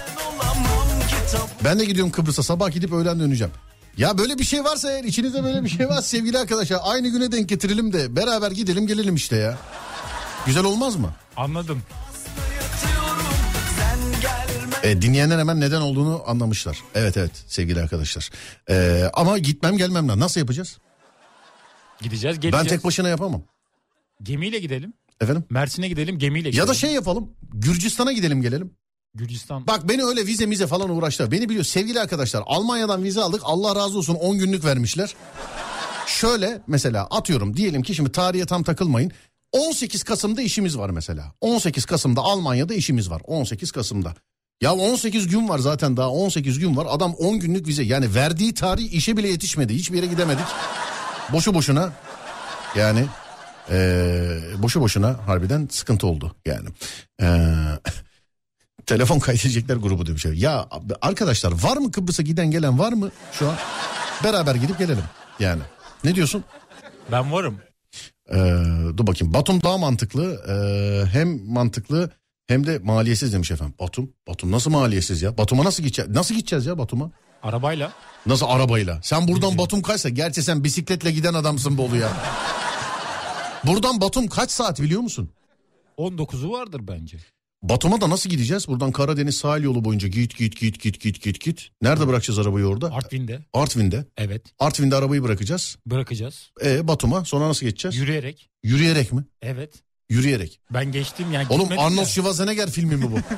[1.63, 3.53] Ben de gidiyorum Kıbrıs'a sabah gidip öğlen döneceğim.
[3.97, 7.31] Ya böyle bir şey varsa eğer içinizde böyle bir şey var sevgili arkadaşlar aynı güne
[7.31, 9.57] denk getirelim de beraber gidelim gelelim işte ya.
[10.45, 11.10] Güzel olmaz mı?
[11.38, 11.81] Anladım.
[14.84, 16.78] E, dinleyenler hemen neden olduğunu anlamışlar.
[16.96, 18.30] Evet evet sevgili arkadaşlar.
[18.70, 20.20] E, ama gitmem gelmem lazım.
[20.20, 20.78] Nasıl yapacağız?
[22.02, 22.67] Gideceğiz Ben geleceğiz.
[22.70, 23.44] tek başına yapamam.
[24.24, 24.94] Gemiyle gidelim.
[25.22, 25.44] Efendim?
[25.50, 26.63] Mersin'e gidelim gemiyle gidelim.
[26.63, 27.32] Ya da şey yapalım.
[27.54, 28.74] Gürcistan'a gidelim gelelim.
[29.15, 29.67] Gürcistan.
[29.67, 31.32] Bak beni öyle vize mize falan uğraştılar.
[31.32, 32.44] Beni biliyor sevgili arkadaşlar.
[32.46, 33.41] Almanya'dan vize aldık.
[33.44, 35.15] Allah razı olsun 10 günlük vermişler.
[36.08, 39.12] Şöyle mesela atıyorum diyelim ki şimdi tarihe tam takılmayın.
[39.52, 41.34] 18 Kasım'da işimiz var mesela.
[41.41, 43.22] 18 Kasım'da Almanya'da işimiz var.
[43.26, 44.15] 18 Kasım'da.
[44.62, 46.88] Ya 18 gün var zaten daha 18 gün var.
[46.89, 49.74] Adam 10 günlük vize yani verdiği tarih işe bile yetişmedi.
[49.76, 50.45] Hiçbir yere gidemedik.
[51.32, 51.93] Boşu boşuna
[52.76, 53.06] yani
[53.71, 56.69] eee, boşu boşuna harbiden sıkıntı oldu yani.
[57.21, 57.28] Eee
[58.86, 60.26] Telefon kaydedecekler grubu demiş.
[60.34, 60.67] Ya
[61.02, 63.56] arkadaşlar var mı Kıbrıs'a giden gelen var mı şu an?
[64.24, 65.04] Beraber gidip gelelim
[65.39, 65.62] yani.
[66.04, 66.43] Ne diyorsun?
[67.12, 67.58] Ben varım.
[68.34, 68.38] Ee,
[68.97, 69.34] dur bakayım.
[69.34, 70.41] Batum daha mantıklı.
[70.50, 72.10] Ee, hem mantıklı
[72.52, 73.76] hem de maliyetsiz demiş efendim.
[73.80, 74.14] Batum?
[74.28, 75.38] Batum nasıl maliyetsiz ya?
[75.38, 76.12] Batum'a nasıl gideceğiz?
[76.12, 77.12] Nasıl gideceğiz ya Batum'a?
[77.44, 77.92] Arabayla.
[78.26, 79.00] Nasıl arabayla?
[79.04, 82.10] Sen buradan Batum kaçsa gerçi sen bisikletle giden adamsın Bolu ya.
[83.64, 85.30] Buradan Batum kaç saat biliyor musun?
[85.98, 87.18] 19'u vardır bence.
[87.64, 88.68] Batum'a da nasıl gideceğiz?
[88.68, 91.70] Buradan Karadeniz sahil yolu boyunca git git git git git git git.
[91.82, 92.94] Nerede bırakacağız arabayı orada?
[92.94, 93.40] Artvin'de.
[93.54, 94.06] Artvin'de.
[94.18, 94.42] Evet.
[94.60, 95.78] Artvin'de arabayı bırakacağız.
[95.86, 96.52] Bırakacağız.
[96.66, 97.98] E Batum'a sonra nasıl geçeceğiz?
[97.98, 98.50] Yürüyerek.
[98.64, 99.24] Yürüyerek mi?
[99.42, 99.74] Evet.
[100.12, 100.60] Yürüyerek.
[100.71, 101.47] Ben geçtim yani.
[101.50, 102.06] Oğlum Arnold de.
[102.06, 103.15] Schwarzenegger filmi mi bu?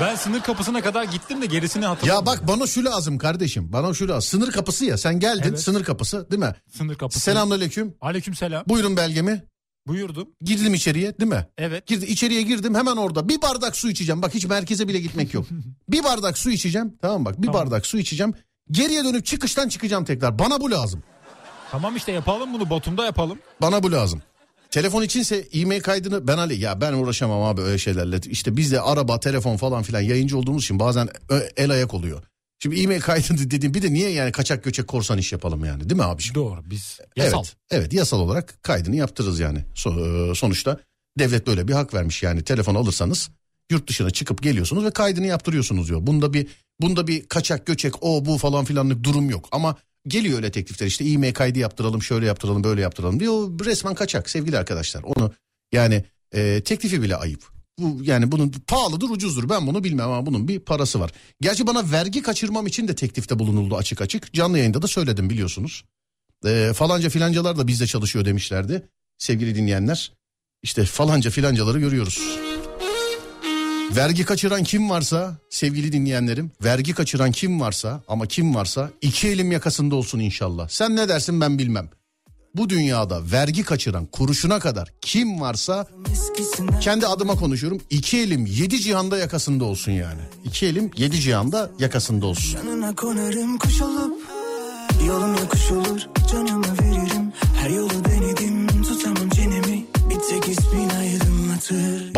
[0.00, 2.26] Ben sınır kapısına kadar gittim de gerisini hatırlamıyorum.
[2.26, 3.72] ya bak bana şu lazım kardeşim.
[3.72, 4.22] Bana şu lazım.
[4.22, 4.98] Sınır kapısı ya.
[4.98, 5.60] Sen geldin Evet.
[5.60, 6.54] sınır kapısı değil mi?
[6.76, 7.20] Sınır kapısı.
[7.20, 7.94] Selamünaleyküm.
[8.00, 8.64] Aleyküm selam.
[8.68, 9.42] Buyurun belgemi.
[9.86, 10.28] Buyurdum.
[10.42, 11.46] Girdim içeriye değil mi?
[11.58, 11.86] Evet.
[11.86, 14.22] Girdi, içeriye girdim hemen orada bir bardak su içeceğim.
[14.22, 15.46] Bak hiç merkeze bile gitmek yok.
[15.88, 16.94] bir bardak su içeceğim.
[17.02, 17.62] Tamam bak bir Tamam.
[17.62, 18.34] bardak su içeceğim.
[18.70, 20.38] Geriye dönüp çıkıştan çıkacağım tekrar.
[20.38, 21.02] Bana bu lazım.
[21.70, 23.38] Tamam işte yapalım bunu Batum'da yapalım.
[23.62, 24.22] Bana bu lazım.
[24.70, 28.20] Telefon içinse e-mail kaydını ben Ali ya ben uğraşamam abi öyle şeylerle.
[28.26, 31.08] İşte bizde araba, telefon falan filan yayıncı olduğumuz için bazen
[31.56, 32.22] el ayak oluyor.
[32.62, 35.96] Şimdi e-mail kaydını dediğim bir de niye yani kaçak göçek korsan iş yapalım yani değil
[35.96, 36.34] mi abiciğim?
[36.34, 37.38] Doğru biz yasal.
[37.44, 39.64] Evet, evet yasal olarak kaydını yaptırırız yani.
[39.74, 40.80] So- e, sonuçta
[41.18, 43.30] devlet böyle bir hak vermiş yani telefon alırsanız
[43.70, 46.06] yurt dışına çıkıp geliyorsunuz ve kaydını yaptırıyorsunuz diyor.
[46.06, 46.46] Bunda bir
[46.80, 49.76] bunda bir kaçak göçek o bu falan filanlık durum yok ama
[50.08, 53.32] geliyor öyle teklifler işte e-mail kaydı yaptıralım şöyle yaptıralım böyle yaptıralım diyor.
[53.32, 55.02] O resmen kaçak sevgili arkadaşlar.
[55.02, 55.32] Onu
[55.72, 57.44] yani e, teklifi bile ayıp.
[57.78, 61.10] Bu yani bunun pahalıdır ucuzdur ben bunu bilmem ama bunun bir parası var.
[61.40, 64.32] Gerçi bana vergi kaçırmam için de teklifte bulunuldu açık açık.
[64.32, 65.84] Canlı yayında da söyledim biliyorsunuz.
[66.46, 68.88] E, falanca filancalar da bizde çalışıyor demişlerdi.
[69.18, 70.12] sevgili dinleyenler.
[70.62, 72.38] İşte falanca filancaları görüyoruz.
[73.96, 79.52] Vergi kaçıran kim varsa sevgili dinleyenlerim vergi kaçıran kim varsa ama kim varsa iki elim
[79.52, 80.68] yakasında olsun inşallah.
[80.68, 81.90] Sen ne dersin ben bilmem.
[82.54, 85.86] Bu dünyada vergi kaçıran kuruşuna kadar kim varsa
[86.80, 87.80] kendi adıma konuşuyorum.
[87.90, 90.20] iki elim yedi cihanda yakasında olsun yani.
[90.44, 92.58] İki elim yedi cihanda yakasında olsun.
[92.58, 94.20] Yanına konarım kuş olup
[95.06, 96.00] Yolum yokuş olur
[96.32, 98.09] canımı veririm Her yolu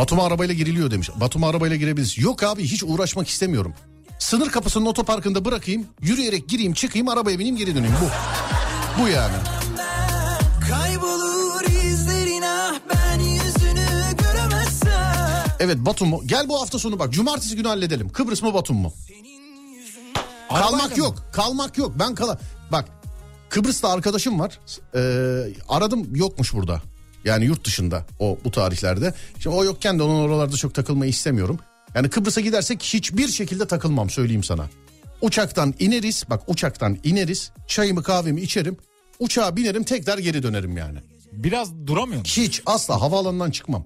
[0.03, 1.11] Batum'a arabayla giriliyor demiş.
[1.21, 2.19] Batum'a arabayla girebiliriz.
[2.19, 3.75] Yok abi hiç uğraşmak istemiyorum.
[4.19, 7.95] Sınır kapısının otoparkında bırakayım, yürüyerek gireyim, çıkayım, arabaya bineyim, geri döneyim.
[8.01, 8.07] Bu.
[9.03, 9.35] Bu yani.
[9.85, 10.39] Ah
[15.61, 16.21] Evet Batum mu?
[16.27, 17.13] Gel bu hafta sonu bak.
[17.13, 18.09] Cumartesi günü halledelim.
[18.09, 18.93] Kıbrıs mı Batum mu?
[20.49, 21.25] Kalmak Arabayla yok.
[21.33, 21.93] Kalmak yok.
[21.99, 22.39] Ben kala...
[22.73, 22.85] Bak
[23.49, 24.61] Kıbrıs'ta arkadaşım var.
[24.95, 25.01] Ee,
[25.69, 26.83] aradım yokmuş burada.
[27.25, 29.15] Yani yurt dışında o bu tarihlerde.
[29.39, 31.59] Şimdi o yokken de onun oralarda çok takılmayı istemiyorum.
[31.95, 34.67] Yani Kıbrıs'a gidersek hiçbir şekilde takılmam söyleyeyim sana.
[35.21, 38.77] Uçaktan ineriz bak uçaktan ineriz çayımı kahvemi içerim.
[39.19, 40.99] Uçağa binerim tekrar geri dönerim yani.
[41.33, 42.43] Biraz duramıyor musun?
[42.43, 43.85] Hiç asla havaalanından çıkmam.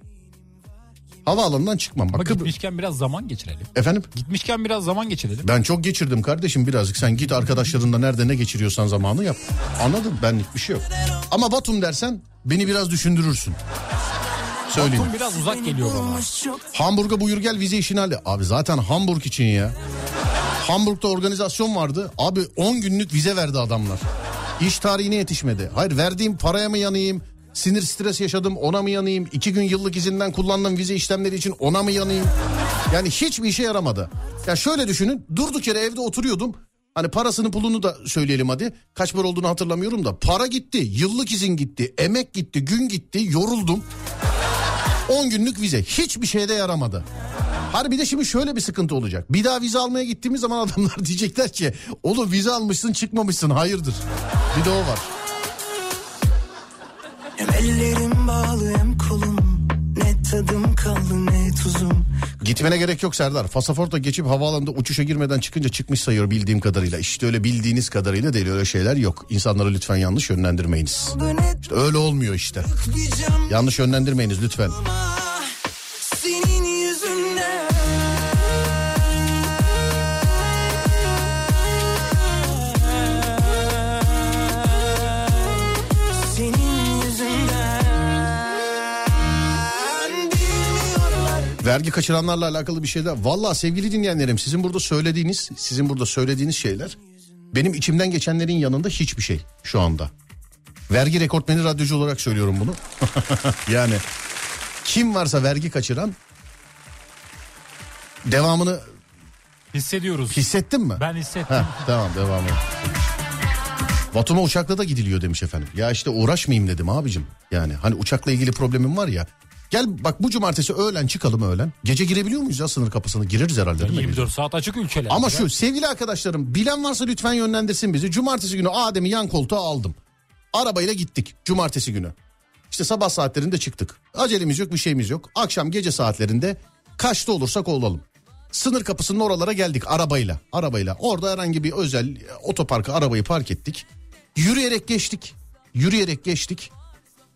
[1.26, 2.08] Havaalanından çıkmam.
[2.08, 3.66] Bak Ama gitmişken biraz zaman geçirelim.
[3.76, 4.02] Efendim?
[4.16, 5.48] Gitmişken biraz zaman geçirelim.
[5.48, 6.96] Ben çok geçirdim kardeşim birazcık.
[6.96, 9.36] Sen git arkadaşlarınla nerede ne geçiriyorsan zamanı yap.
[9.82, 10.14] Anladın?
[10.22, 10.84] Benlik bir şey yok.
[11.30, 13.54] Ama Batum dersen beni biraz düşündürürsün.
[14.70, 15.00] Söyleyeyim.
[15.04, 16.20] Batum biraz uzak geliyor bana.
[16.72, 18.20] Hamburg'a buyur gel vize işini halle.
[18.24, 19.72] Abi zaten Hamburg için ya.
[20.68, 22.10] Hamburg'da organizasyon vardı.
[22.18, 23.98] Abi 10 günlük vize verdi adamlar.
[24.60, 25.70] İş tarihine yetişmedi.
[25.74, 27.22] Hayır verdiğim paraya mı yanayım?
[27.56, 29.28] Sinir stres yaşadım ona mı yanayım?
[29.32, 32.26] İki gün yıllık izinden kullandığım vize işlemleri için ona mı yanayım?
[32.94, 34.10] Yani hiçbir işe yaramadı.
[34.46, 36.54] Ya şöyle düşünün durduk yere evde oturuyordum.
[36.94, 38.72] Hani parasını pulunu da söyleyelim hadi.
[38.94, 40.18] Kaç para olduğunu hatırlamıyorum da.
[40.18, 43.84] Para gitti, yıllık izin gitti, emek gitti, gün gitti, yoruldum.
[45.08, 47.04] 10 günlük vize hiçbir şeyde yaramadı.
[47.72, 49.32] Harbi bir de şimdi şöyle bir sıkıntı olacak.
[49.32, 53.94] Bir daha vize almaya gittiğimiz zaman adamlar diyecekler ki oğlum vize almışsın çıkmamışsın hayırdır.
[54.58, 54.98] Bir de o var.
[57.36, 62.06] Hem ellerim bağlı hem kolum Ne tadım kaldı ne tuzum
[62.44, 63.48] Gitmene gerek yok Serdar.
[63.48, 66.98] Pasaporta geçip havaalanında uçuşa girmeden çıkınca çıkmış sayıyor bildiğim kadarıyla.
[66.98, 69.26] İşte öyle bildiğiniz kadarıyla değil öyle şeyler yok.
[69.30, 71.08] İnsanları lütfen yanlış yönlendirmeyiniz.
[71.62, 72.64] İşte öyle olmuyor işte.
[73.50, 74.70] Yanlış yönlendirmeyiniz lütfen.
[74.70, 75.25] Senin
[91.66, 93.16] Vergi kaçıranlarla alakalı bir şeyler.
[93.22, 96.96] Valla sevgili dinleyenlerim sizin burada söylediğiniz, sizin burada söylediğiniz şeyler
[97.54, 100.10] benim içimden geçenlerin yanında hiçbir şey şu anda.
[100.90, 102.74] Vergi rekortmeni radyocu olarak söylüyorum bunu.
[103.70, 103.94] yani
[104.84, 106.14] kim varsa vergi kaçıran
[108.24, 108.80] devamını
[109.74, 110.36] Hissediyoruz.
[110.36, 110.94] hissettin mi?
[111.00, 111.56] Ben hissettim.
[111.56, 112.48] Heh, tamam devamı.
[114.14, 115.68] Batum'a uçakla da gidiliyor demiş efendim.
[115.74, 117.26] Ya işte uğraşmayayım dedim abicim.
[117.50, 119.26] Yani hani uçakla ilgili problemim var ya.
[119.70, 121.72] Gel bak bu cumartesi öğlen çıkalım öğlen.
[121.84, 123.24] Gece girebiliyor muyuz ya sınır kapısını?
[123.24, 124.00] Gireriz herhalde değil mi?
[124.02, 125.10] 24 saat açık ülkeler.
[125.10, 128.10] Ama şu sevgili arkadaşlarım bilen varsa lütfen yönlendirsin bizi.
[128.10, 129.94] Cumartesi günü Adem'i yan koltuğa aldım.
[130.52, 132.12] Arabayla gittik cumartesi günü.
[132.70, 133.96] İşte sabah saatlerinde çıktık.
[134.14, 135.30] Acelemiz yok bir şeyimiz yok.
[135.34, 136.56] Akşam gece saatlerinde
[136.96, 138.00] kaçta olursak olalım.
[138.52, 140.40] Sınır kapısının oralara geldik arabayla.
[140.52, 140.96] Arabayla.
[141.00, 143.86] Orada herhangi bir özel otoparka arabayı park ettik.
[144.36, 145.34] Yürüyerek geçtik.
[145.74, 146.70] Yürüyerek geçtik.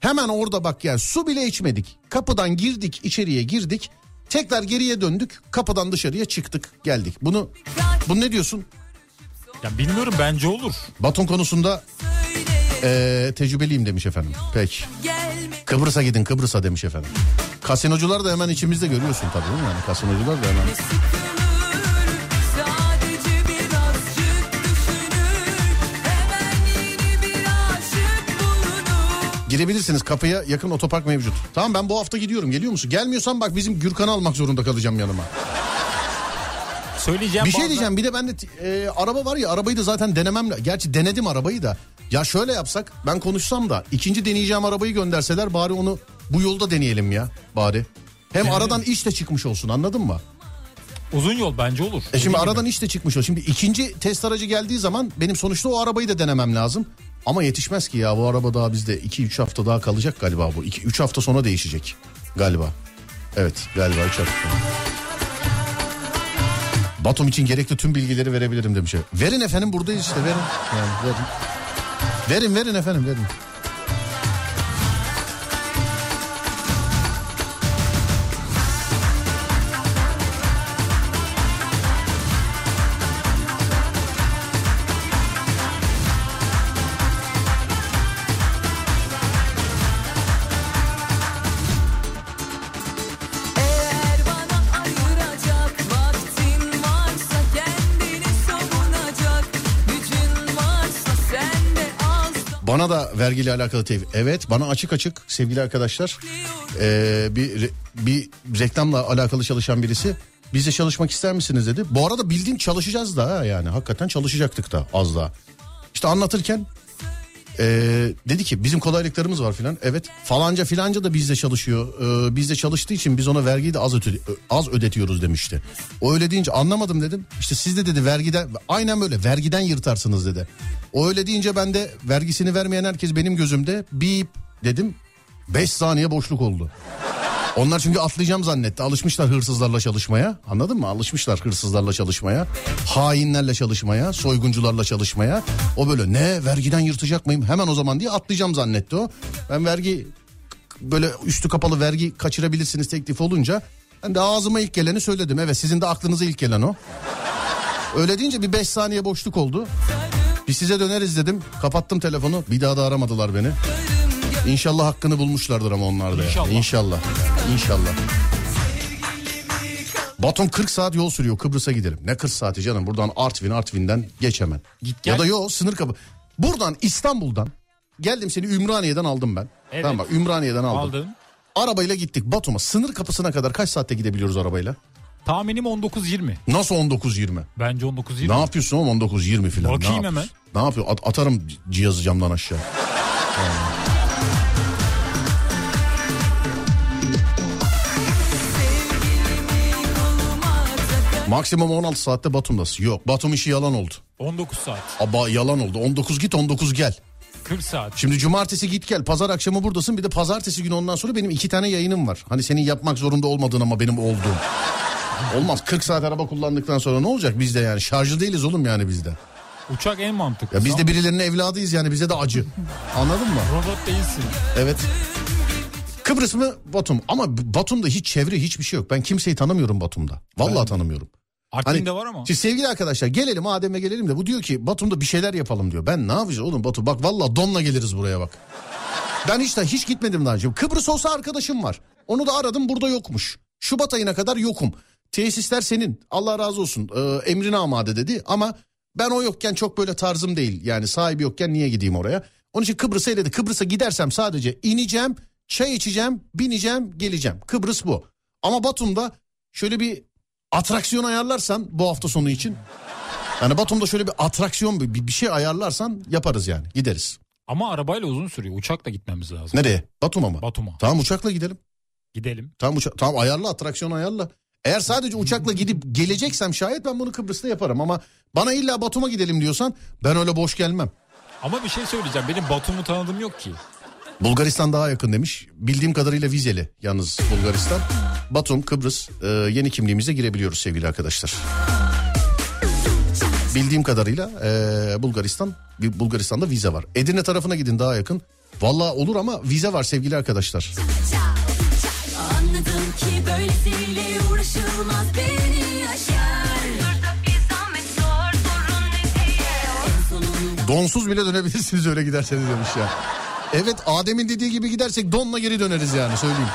[0.01, 1.99] Hemen orada bak yani su bile içmedik.
[2.09, 3.91] Kapıdan girdik içeriye girdik.
[4.29, 5.41] Tekrar geriye döndük.
[5.51, 7.15] Kapıdan dışarıya çıktık geldik.
[7.23, 7.51] Bunu
[8.09, 8.65] bunu ne diyorsun?
[9.63, 10.73] Ya bilmiyorum bence olur.
[11.01, 11.83] Baton konusunda
[12.83, 14.33] eee, tecrübeliyim demiş efendim.
[14.55, 14.85] Peki.
[15.67, 17.11] Kıbrıs'a gidin Kıbrıs'a demiş efendim.
[17.63, 19.65] Kasinocular da hemen içimizde görüyorsun tabii değil mi?
[19.69, 20.67] Yani kasinocular da hemen.
[29.51, 31.33] Girebilirsiniz kapıya yakın otopark mevcut.
[31.55, 32.91] Tamam ben bu hafta gidiyorum geliyor musun?
[32.91, 35.23] Gelmiyorsan bak bizim Gürkan'ı almak zorunda kalacağım yanıma.
[36.99, 38.33] Söyleyeceğim Bir şey bazen- diyeceğim bir de bende
[38.63, 40.49] e, araba var ya arabayı da zaten denemem.
[40.63, 41.77] Gerçi denedim arabayı da.
[42.11, 45.99] Ya şöyle yapsak ben konuşsam da ikinci deneyeceğim arabayı gönderseler bari onu
[46.31, 47.79] bu yolda deneyelim ya bari.
[47.79, 47.87] Hem
[48.45, 48.63] Deneyelim.
[48.63, 50.21] aradan iş de çıkmış olsun anladın mı?
[51.13, 51.93] Uzun yol bence olur.
[52.03, 52.69] E şimdi Dediğim aradan gibi.
[52.71, 53.23] iş de çıkmış o.
[53.23, 56.87] Şimdi ikinci test aracı geldiği zaman benim sonuçta o arabayı da denemem lazım.
[57.27, 60.65] Ama yetişmez ki ya bu araba daha bizde 2-3 hafta daha kalacak galiba bu.
[60.65, 61.97] 2-3 hafta sonra değişecek
[62.37, 62.71] galiba.
[63.37, 64.49] Evet galiba 3 hafta.
[66.99, 68.95] Batum için gerekli tüm bilgileri verebilirim demiş.
[69.15, 70.37] Verin efendim buradayız işte verin.
[70.77, 71.25] Yani verin.
[72.31, 73.27] Verin verin efendim verin.
[102.81, 104.01] Bana da vergiyle alakalı tev.
[104.15, 106.19] Evet bana açık açık sevgili arkadaşlar
[106.81, 110.17] ee, bir bir reklamla alakalı çalışan birisi
[110.55, 111.85] bizle çalışmak ister misiniz dedi.
[111.91, 115.33] Bu arada bildiğim çalışacağız da yani hakikaten çalışacaktık da az daha.
[115.95, 116.67] İşte anlatırken
[117.61, 119.79] ee, dedi ki bizim kolaylıklarımız var filan.
[119.83, 121.89] Evet falanca filanca da bizde çalışıyor.
[122.29, 124.19] Ee, bizde çalıştığı için biz ona vergiyi de az, öde-
[124.51, 125.63] az ödetiyoruz demişti.
[126.01, 127.27] O öyle deyince anlamadım dedim.
[127.41, 130.49] İşte siz de dedi vergiden aynen böyle vergiden yırtarsınız dedi.
[130.93, 134.29] O öyle deyince ben de vergisini vermeyen herkes benim gözümde bip
[134.65, 134.95] dedim.
[135.49, 136.71] 5 saniye boşluk oldu.
[137.61, 138.83] Onlar çünkü atlayacağım zannetti.
[138.83, 140.39] Alışmışlar hırsızlarla çalışmaya.
[140.49, 140.87] Anladın mı?
[140.87, 142.47] Alışmışlar hırsızlarla çalışmaya.
[142.87, 144.13] Hainlerle çalışmaya.
[144.13, 145.43] Soyguncularla çalışmaya.
[145.77, 147.43] O böyle ne vergiden yırtacak mıyım?
[147.43, 149.09] Hemen o zaman diye atlayacağım zannetti o.
[149.51, 150.09] Ben vergi
[150.81, 153.63] böyle üstü kapalı vergi kaçırabilirsiniz teklif olunca
[154.03, 155.39] ben de ağzıma ilk geleni söyledim.
[155.39, 156.75] Evet sizin de aklınıza ilk gelen o.
[157.97, 159.67] Öyle deyince bir 5 saniye boşluk oldu.
[160.49, 161.43] Bir size döneriz dedim.
[161.63, 162.45] Kapattım telefonu.
[162.51, 163.49] Bir daha da aramadılar beni.
[164.47, 166.25] İnşallah hakkını bulmuşlardır ama onlar da.
[166.25, 166.51] İnşallah.
[166.53, 166.99] İnşallah.
[167.53, 167.91] İnşallah.
[170.19, 171.99] Batum 40 saat yol sürüyor Kıbrıs'a giderim.
[172.05, 174.61] Ne 40 saati canım buradan Artvin Artvin'den geç hemen.
[174.83, 175.13] Git gel.
[175.13, 175.95] Ya da yo sınır kapı.
[176.39, 177.49] Buradan İstanbul'dan
[178.01, 179.49] geldim seni Ümraniye'den aldım ben.
[179.73, 179.83] Evet.
[179.83, 180.79] Tamam bak Ümraniye'den aldım.
[180.91, 181.07] Aldım.
[181.55, 184.75] Arabayla gittik Batum'a sınır kapısına kadar kaç saatte gidebiliyoruz arabayla?
[185.25, 186.35] Tahminim 19-20.
[186.49, 187.41] Nasıl 19-20?
[187.59, 188.29] Bence 19-20.
[188.29, 189.73] Ne yapıyorsun oğlum 19-20 falan?
[189.75, 190.27] Bakayım ne hemen.
[190.55, 190.87] Ne yapıyor?
[190.89, 192.59] At- atarım cihazı camdan aşağı.
[201.31, 202.85] Maksimum 16 saatte Batum'dasın.
[202.85, 203.95] Yok Batum işi yalan oldu.
[204.19, 204.79] 19 saat.
[205.01, 205.79] Aba yalan oldu.
[205.79, 206.95] 19 git 19 gel.
[207.45, 207.93] 40 saat.
[207.97, 209.05] Şimdi cumartesi git gel.
[209.05, 209.99] Pazar akşamı buradasın.
[209.99, 212.25] Bir de pazartesi günü ondan sonra benim iki tane yayınım var.
[212.29, 214.37] Hani senin yapmak zorunda olmadığın ama benim olduğum.
[215.37, 217.81] Olmaz 40 saat araba kullandıktan sonra ne olacak bizde yani?
[217.81, 219.17] Şarjı değiliz oğlum yani bizde.
[219.75, 220.59] Uçak en mantıklı.
[220.59, 222.45] Ya biz de birilerinin evladıyız yani bize de acı.
[222.97, 223.41] Anladın mı?
[223.53, 224.25] Robot değilsin.
[224.59, 224.77] Evet.
[226.05, 227.01] Kıbrıs mı Batum?
[227.09, 228.91] Ama Batum'da hiç çevre hiçbir şey yok.
[228.91, 230.21] Ben kimseyi tanımıyorum Batum'da.
[230.39, 231.09] Vallahi tanımıyorum.
[231.53, 232.25] Artvin'de var ama.
[232.27, 235.87] Şimdi sevgili arkadaşlar gelelim Adem'e gelelim de bu diyor ki Batum'da bir şeyler yapalım diyor.
[235.87, 236.87] Ben ne yapacağım oğlum Batum?
[236.87, 238.39] Bak vallahi donla geliriz buraya bak.
[239.29, 240.53] Ben hiç hiç gitmedim daha önce.
[240.53, 241.81] Kıbrıs olsa arkadaşım var.
[242.07, 243.39] Onu da aradım burada yokmuş.
[243.61, 244.73] Şubat ayına kadar yokum.
[245.13, 246.01] Tesisler senin.
[246.11, 246.91] Allah razı olsun.
[246.97, 248.55] Ee, emrine amade dedi ama
[248.99, 250.67] ben o yokken çok böyle tarzım değil.
[250.67, 252.25] Yani sahibi yokken niye gideyim oraya?
[252.53, 253.31] Onun için Kıbrıs'a eledi.
[253.31, 255.17] Kıbrıs'a gidersem sadece ineceğim,
[255.49, 257.41] çay içeceğim, bineceğim, geleceğim.
[257.47, 258.05] Kıbrıs bu.
[258.43, 259.13] Ama Batum'da
[259.53, 260.03] şöyle bir
[260.53, 262.57] atraksiyon ayarlarsan bu hafta sonu için.
[263.43, 267.19] Yani Batum'da şöyle bir atraksiyon bir, bir şey ayarlarsan yaparız yani gideriz.
[267.49, 268.59] Ama arabayla uzun sürüyor.
[268.59, 269.51] Uçakla gitmemiz lazım.
[269.61, 269.85] Nereye?
[270.03, 270.43] Batum'a mı?
[270.43, 270.79] Batum'a.
[270.79, 271.59] Tamam uçakla gidelim.
[272.15, 272.53] Gidelim.
[272.59, 274.29] Tamam, uça- tamam ayarla atraksiyon ayarla.
[274.65, 278.01] Eğer sadece uçakla gidip geleceksem şayet ben bunu Kıbrıs'ta yaparım ama
[278.35, 279.75] bana illa Batum'a gidelim diyorsan
[280.05, 280.91] ben öyle boş gelmem.
[281.43, 282.29] Ama bir şey söyleyeceğim.
[282.29, 283.51] Benim Batum'u tanıdığım yok ki.
[284.21, 285.47] Bulgaristan daha yakın demiş.
[285.53, 287.81] Bildiğim kadarıyla vizeli yalnız Bulgaristan.
[288.31, 291.35] Batum, Kıbrıs e, yeni kimliğimize girebiliyoruz sevgili arkadaşlar.
[293.55, 296.85] Bildiğim kadarıyla e, Bulgaristan, Bulgaristan'da vize var.
[296.95, 298.23] Edirne tarafına gidin daha yakın.
[298.63, 300.73] Valla olur ama vize var sevgili arkadaşlar.
[302.31, 306.31] Anladım ki böylesiyle uğraşılmaz beni yaşar
[310.69, 312.91] Donsuz bile dönebilirsiniz öyle giderseniz demiş ya.
[313.53, 316.49] Evet Adem'in dediği gibi gidersek donla geri döneriz yani söyleyeyim.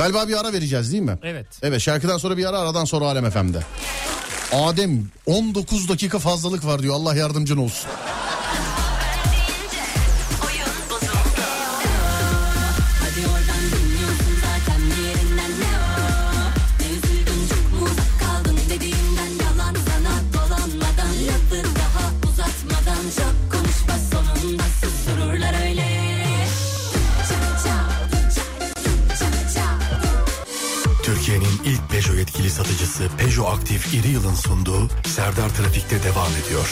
[0.00, 1.18] Galiba bir ara vereceğiz değil mi?
[1.22, 1.46] Evet.
[1.62, 3.60] Evet şarkıdan sonra bir ara aradan sonra Alem FM'de.
[4.52, 7.90] Adem 19 dakika fazlalık var diyor Allah yardımcın olsun.
[32.60, 36.68] Satıcısı Peugeot Aktif İri Yıl'ın sunduğu Serdar Trafik'te devam ediyor.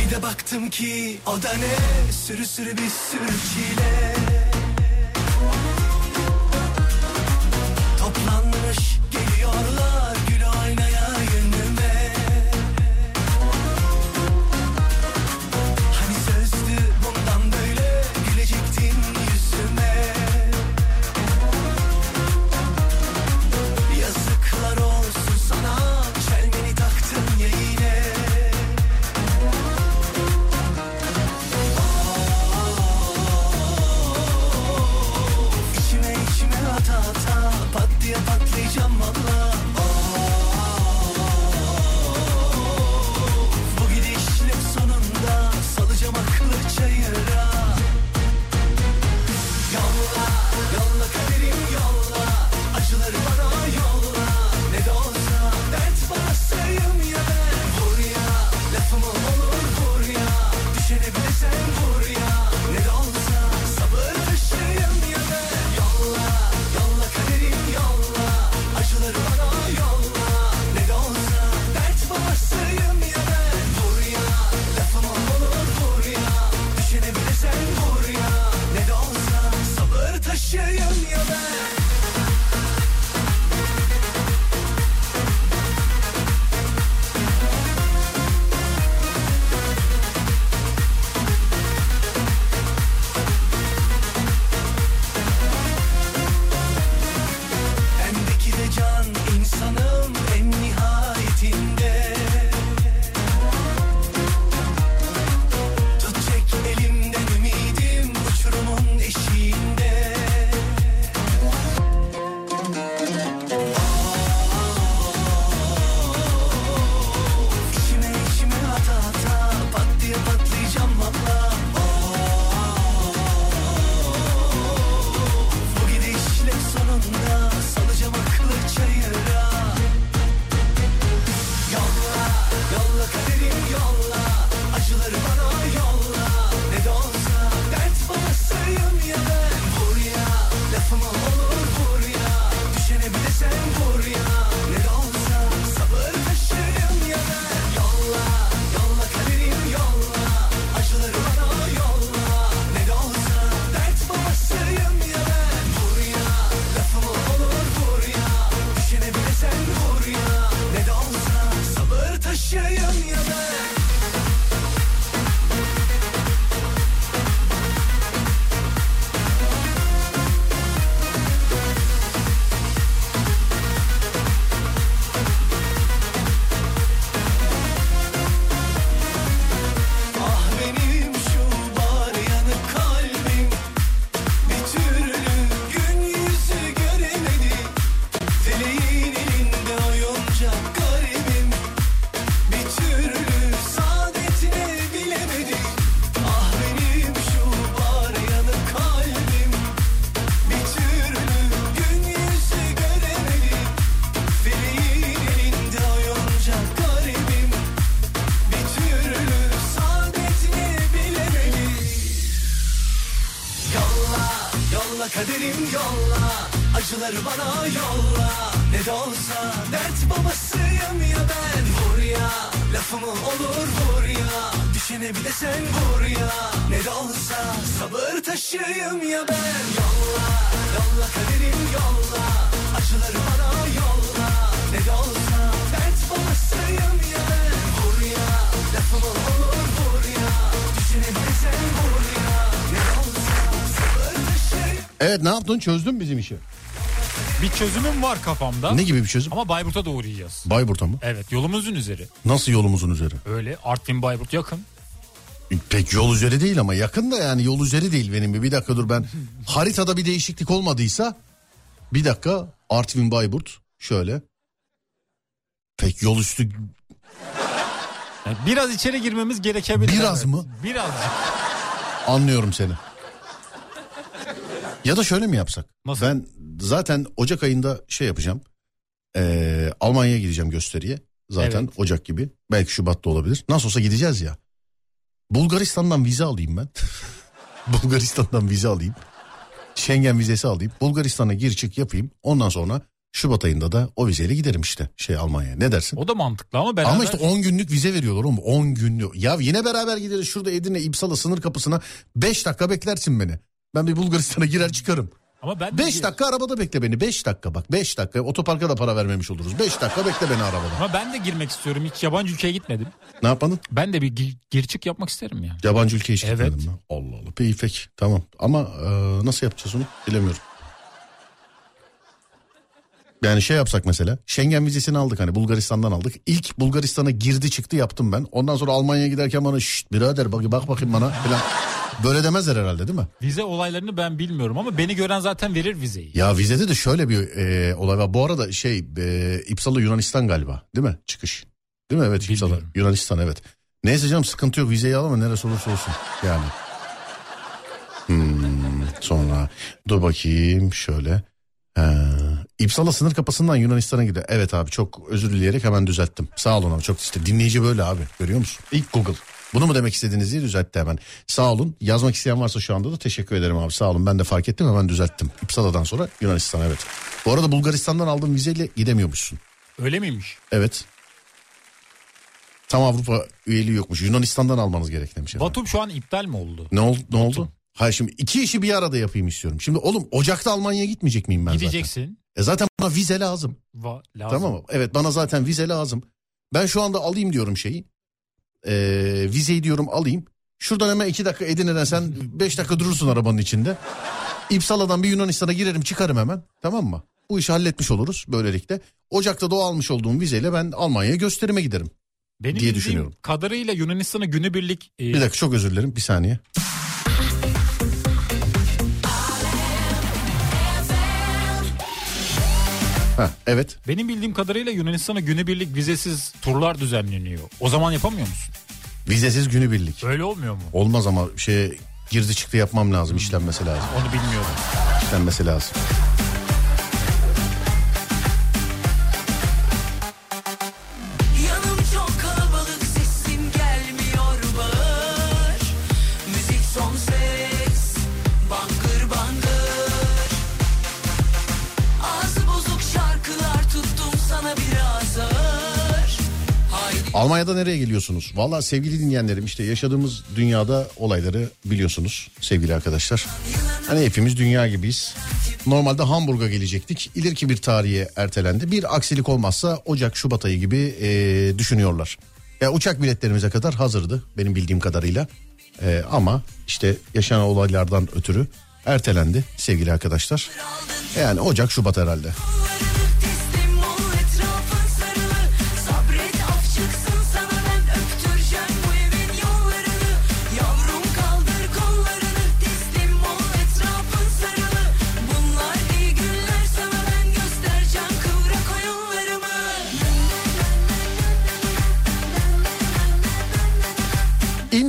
[0.00, 4.16] Bir de baktım ki o da ne Sürü sürü bir sürü çile
[245.26, 246.36] ne yaptın çözdün bizim işi.
[247.42, 248.72] Bir çözümüm var kafamda.
[248.72, 249.32] Ne gibi bir çözüm?
[249.32, 250.42] Ama Bayburt'a doğru yiyeceğiz.
[250.46, 250.98] Bayburt'a mı?
[251.02, 252.06] Evet yolumuzun üzeri.
[252.24, 253.14] Nasıl yolumuzun üzeri?
[253.26, 254.60] Öyle Artvin Bayburt yakın.
[255.70, 258.42] Pek yol üzeri değil ama yakın da yani yol üzeri değil benim.
[258.42, 259.06] Bir dakika dur ben
[259.46, 261.16] haritada bir değişiklik olmadıysa
[261.92, 264.22] bir dakika Artvin Bayburt şöyle.
[265.76, 266.50] Pek yol üstü
[268.26, 269.92] Yani biraz içeri girmemiz gerekebilir.
[269.92, 270.34] Biraz evet.
[270.34, 270.46] mı?
[270.64, 271.10] Birazcık.
[272.06, 272.72] anlıyorum seni.
[274.86, 275.66] Ya da şöyle mi yapsak?
[275.86, 276.06] Nasıl?
[276.06, 276.26] Ben
[276.60, 278.40] zaten Ocak ayında şey yapacağım.
[279.16, 280.98] Ee, Almanya'ya gideceğim gösteriye.
[281.30, 281.72] Zaten Evet.
[281.76, 282.28] Ocak gibi.
[282.50, 283.44] Belki Şubat'ta olabilir.
[283.48, 284.36] Nasıl olsa gideceğiz ya.
[285.30, 286.68] Bulgaristan'dan vize alayım ben.
[287.72, 288.94] Bulgaristan'dan vize alayım.
[289.74, 290.72] Schengen vizesi alayım.
[290.80, 292.10] Bulgaristan'a gir çık yapayım.
[292.22, 292.80] Ondan sonra
[293.12, 295.56] Şubat ayında da o vizeyle giderim işte şey Almanya'ya.
[295.56, 295.96] Ne dersin?
[295.96, 296.90] O da mantıklı ama beraber...
[296.92, 299.22] Ama işte 10 günlük vize veriyorlar oğlum 10 günlük.
[299.22, 301.80] Ya yine beraber gideriz şurada Edirne İpsala sınır kapısına
[302.16, 303.38] 5 dakika beklersin beni.
[303.76, 305.10] Ben bir Bulgaristan'a girer çıkarım.
[305.42, 308.96] Ama ben 5 dakika arabada bekle beni 5 dakika bak 5 dakika otoparka da para
[308.96, 309.58] vermemiş oluruz.
[309.58, 310.76] 5 dakika bekle beni arabada.
[310.78, 311.84] Ama ben de girmek istiyorum.
[311.94, 312.86] Hiç yabancı ülkeye gitmedim.
[313.22, 313.58] Ne yapmadın?
[313.72, 315.56] Ben de bir gir, gir çık yapmak isterim ya.
[315.64, 316.38] Yabancı ülkeye hiç Evet.
[316.38, 316.76] gitmedin mi?
[316.90, 317.30] Allah Allah.
[317.36, 318.86] Peki peki tamam ama e,
[319.26, 320.40] nasıl yapacağız onu bilemiyorum.
[323.24, 326.14] Yani şey yapsak mesela Schengen vizesini aldık hani Bulgaristan'dan aldık.
[326.26, 328.26] İlk Bulgaristan'a girdi çıktı yaptım ben.
[328.32, 331.40] Ondan sonra Almanya'ya giderken bana şşt birader bak, bak bakayım bana falan.
[332.04, 333.06] Böyle demezler herhalde değil mi?
[333.22, 336.10] Vize olaylarını ben bilmiyorum ama beni gören zaten verir vizeyi.
[336.18, 338.14] Ya vizede de şöyle bir e, olay var.
[338.14, 341.44] Bu arada şey e, İpsala Yunanistan galiba değil mi çıkış?
[341.90, 342.72] Değil mi evet İpsala Bilmiyorum.
[342.74, 343.42] Yunanistan evet.
[343.84, 345.92] Neyse canım sıkıntı yok vizeyi al ama neresi olursa olsun
[346.26, 346.44] yani.
[348.06, 349.48] Hmm, sonra
[349.88, 351.22] dur bakayım şöyle.
[351.78, 351.82] Ee,
[352.58, 354.24] İpsala sınır kapısından Yunanistan'a gidiyor.
[354.28, 356.28] Evet abi çok özür dileyerek hemen düzelttim.
[356.36, 358.64] Sağ olun abi çok işte dinleyici böyle abi görüyor musun?
[358.72, 359.14] İlk Google.
[359.54, 360.98] Bunu mu demek istediğiniz diye düzeltti hemen.
[361.26, 361.76] Sağ olun.
[361.80, 363.72] Yazmak isteyen varsa şu anda da teşekkür ederim abi.
[363.72, 364.06] Sağ olun.
[364.06, 365.30] Ben de fark ettim hemen düzelttim.
[365.42, 366.78] İpsala'dan sonra Yunanistan evet.
[367.26, 369.38] Bu arada Bulgaristan'dan aldığım vizeyle gidemiyormuşsun.
[369.82, 370.36] Öyle miymiş?
[370.52, 370.84] Evet.
[372.68, 374.02] Tam Avrupa üyeliği yokmuş.
[374.02, 375.34] Yunanistan'dan almanız gerek demiş.
[375.34, 375.48] efendim.
[375.50, 376.68] Batum şu an iptal mi oldu?
[376.72, 376.98] Ne oldu?
[377.10, 377.48] Ne oldu?
[377.74, 379.60] Hayır şimdi iki işi bir arada yapayım istiyorum.
[379.60, 382.00] Şimdi oğlum Ocak'ta Almanya'ya gitmeyecek miyim ben Gideceksin.
[382.00, 382.16] zaten?
[382.36, 383.56] E zaten bana vize lazım.
[383.74, 384.38] Va, lazım.
[384.38, 384.62] Tamam mı?
[384.68, 386.02] Evet bana zaten vize lazım.
[386.54, 387.84] Ben şu anda alayım diyorum şeyi.
[388.66, 390.24] Ee, vizeyi diyorum alayım.
[390.58, 393.76] Şuradan hemen iki dakika Edirne'den sen beş dakika durursun arabanın içinde.
[394.50, 396.42] İpsala'dan bir Yunanistan'a girerim çıkarım hemen.
[396.62, 397.02] Tamam mı?
[397.30, 398.80] Bu işi halletmiş oluruz böylelikle.
[399.10, 401.90] Ocak'ta da o almış olduğum vizeyle ben Almanya'ya gösterime giderim.
[402.40, 403.14] Benim diye düşünüyorum.
[403.22, 406.38] kadarıyla Yunanistan'a günübirlik e, Bir dakika çok özür dilerim bir saniye.
[413.16, 413.76] Ha, evet.
[413.88, 417.40] benim bildiğim kadarıyla Yunanistan'a günübirlik vizesiz turlar düzenleniyor.
[417.60, 418.54] O zaman yapamıyor musun?
[419.08, 420.04] Vizesiz günübirlik.
[420.04, 420.60] Öyle olmuyor mu?
[420.72, 421.78] Olmaz ama şey
[422.10, 423.88] girdi çıktı yapmam lazım işlenmesi lazım.
[423.96, 424.50] Onu bilmiyorum.
[425.04, 425.76] işlenmesi lazım.
[447.16, 448.32] Almanya'da nereye geliyorsunuz?
[448.34, 453.26] Valla sevgili dinleyenlerim işte yaşadığımız dünyada olayları biliyorsunuz sevgili arkadaşlar.
[453.88, 455.14] Hani hepimiz dünya gibiyiz.
[455.66, 457.10] Normalde Hamburg'a gelecektik.
[457.14, 458.70] İleriki bir tarihe ertelendi.
[458.70, 462.18] Bir aksilik olmazsa Ocak Şubat ayı gibi eee, düşünüyorlar.
[462.60, 465.26] Ya uçak biletlerimize kadar hazırdı benim bildiğim kadarıyla.
[465.82, 468.46] Eee, ama işte yaşanan olaylardan ötürü
[468.86, 470.50] ertelendi sevgili arkadaşlar.
[471.20, 472.28] Yani Ocak Şubat herhalde.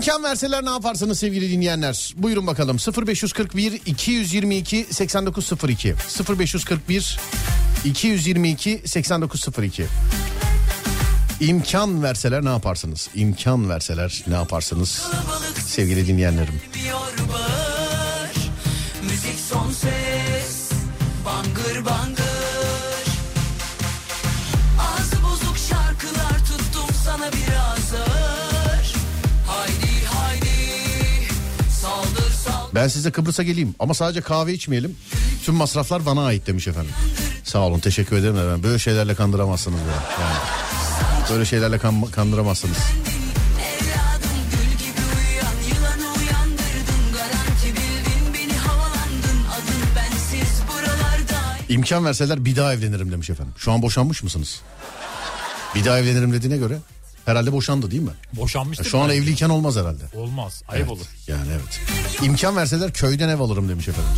[0.08, 2.14] İmkan verseler ne yaparsınız sevgili dinleyenler?
[2.18, 2.78] Buyurun bakalım
[3.08, 5.96] 0541 222 8902
[6.40, 7.20] 0541
[7.86, 9.86] 222 8902
[11.40, 13.10] İmkan verseler ne yaparsınız?
[13.16, 15.04] İmkan verseler ne yaparsınız
[15.66, 16.62] sevgili dinleyenlerim?
[19.04, 20.17] Müzik son ses
[32.78, 34.96] Ben size Kıbrıs'a geleyim ama sadece kahve içmeyelim.
[35.46, 36.92] Tüm masraflar bana ait demiş efendim.
[37.44, 38.64] Sağ olun teşekkür ederim efendim.
[38.64, 39.86] Böyle şeylerle kandıramazsınız ya.
[40.22, 40.38] Yani.
[41.32, 42.78] Böyle şeylerle kan- kandıramazsınız.
[51.70, 53.54] İmkan verseler bir daha evlenirim demiş efendim.
[53.58, 54.62] Şu an boşanmış mısınız?
[55.76, 56.78] Bir daha evlenirim dediğine göre
[57.28, 58.12] herhalde boşandı değil mi?
[58.34, 58.86] Boşanmıştır.
[58.86, 60.04] Şu an evliyken olmaz herhalde.
[60.14, 60.64] Olmaz.
[60.68, 61.06] Ayıp Evet, olur.
[61.28, 61.82] Yani evet.
[62.24, 64.12] İmkan verseler köyden ev alırım demiş efendim.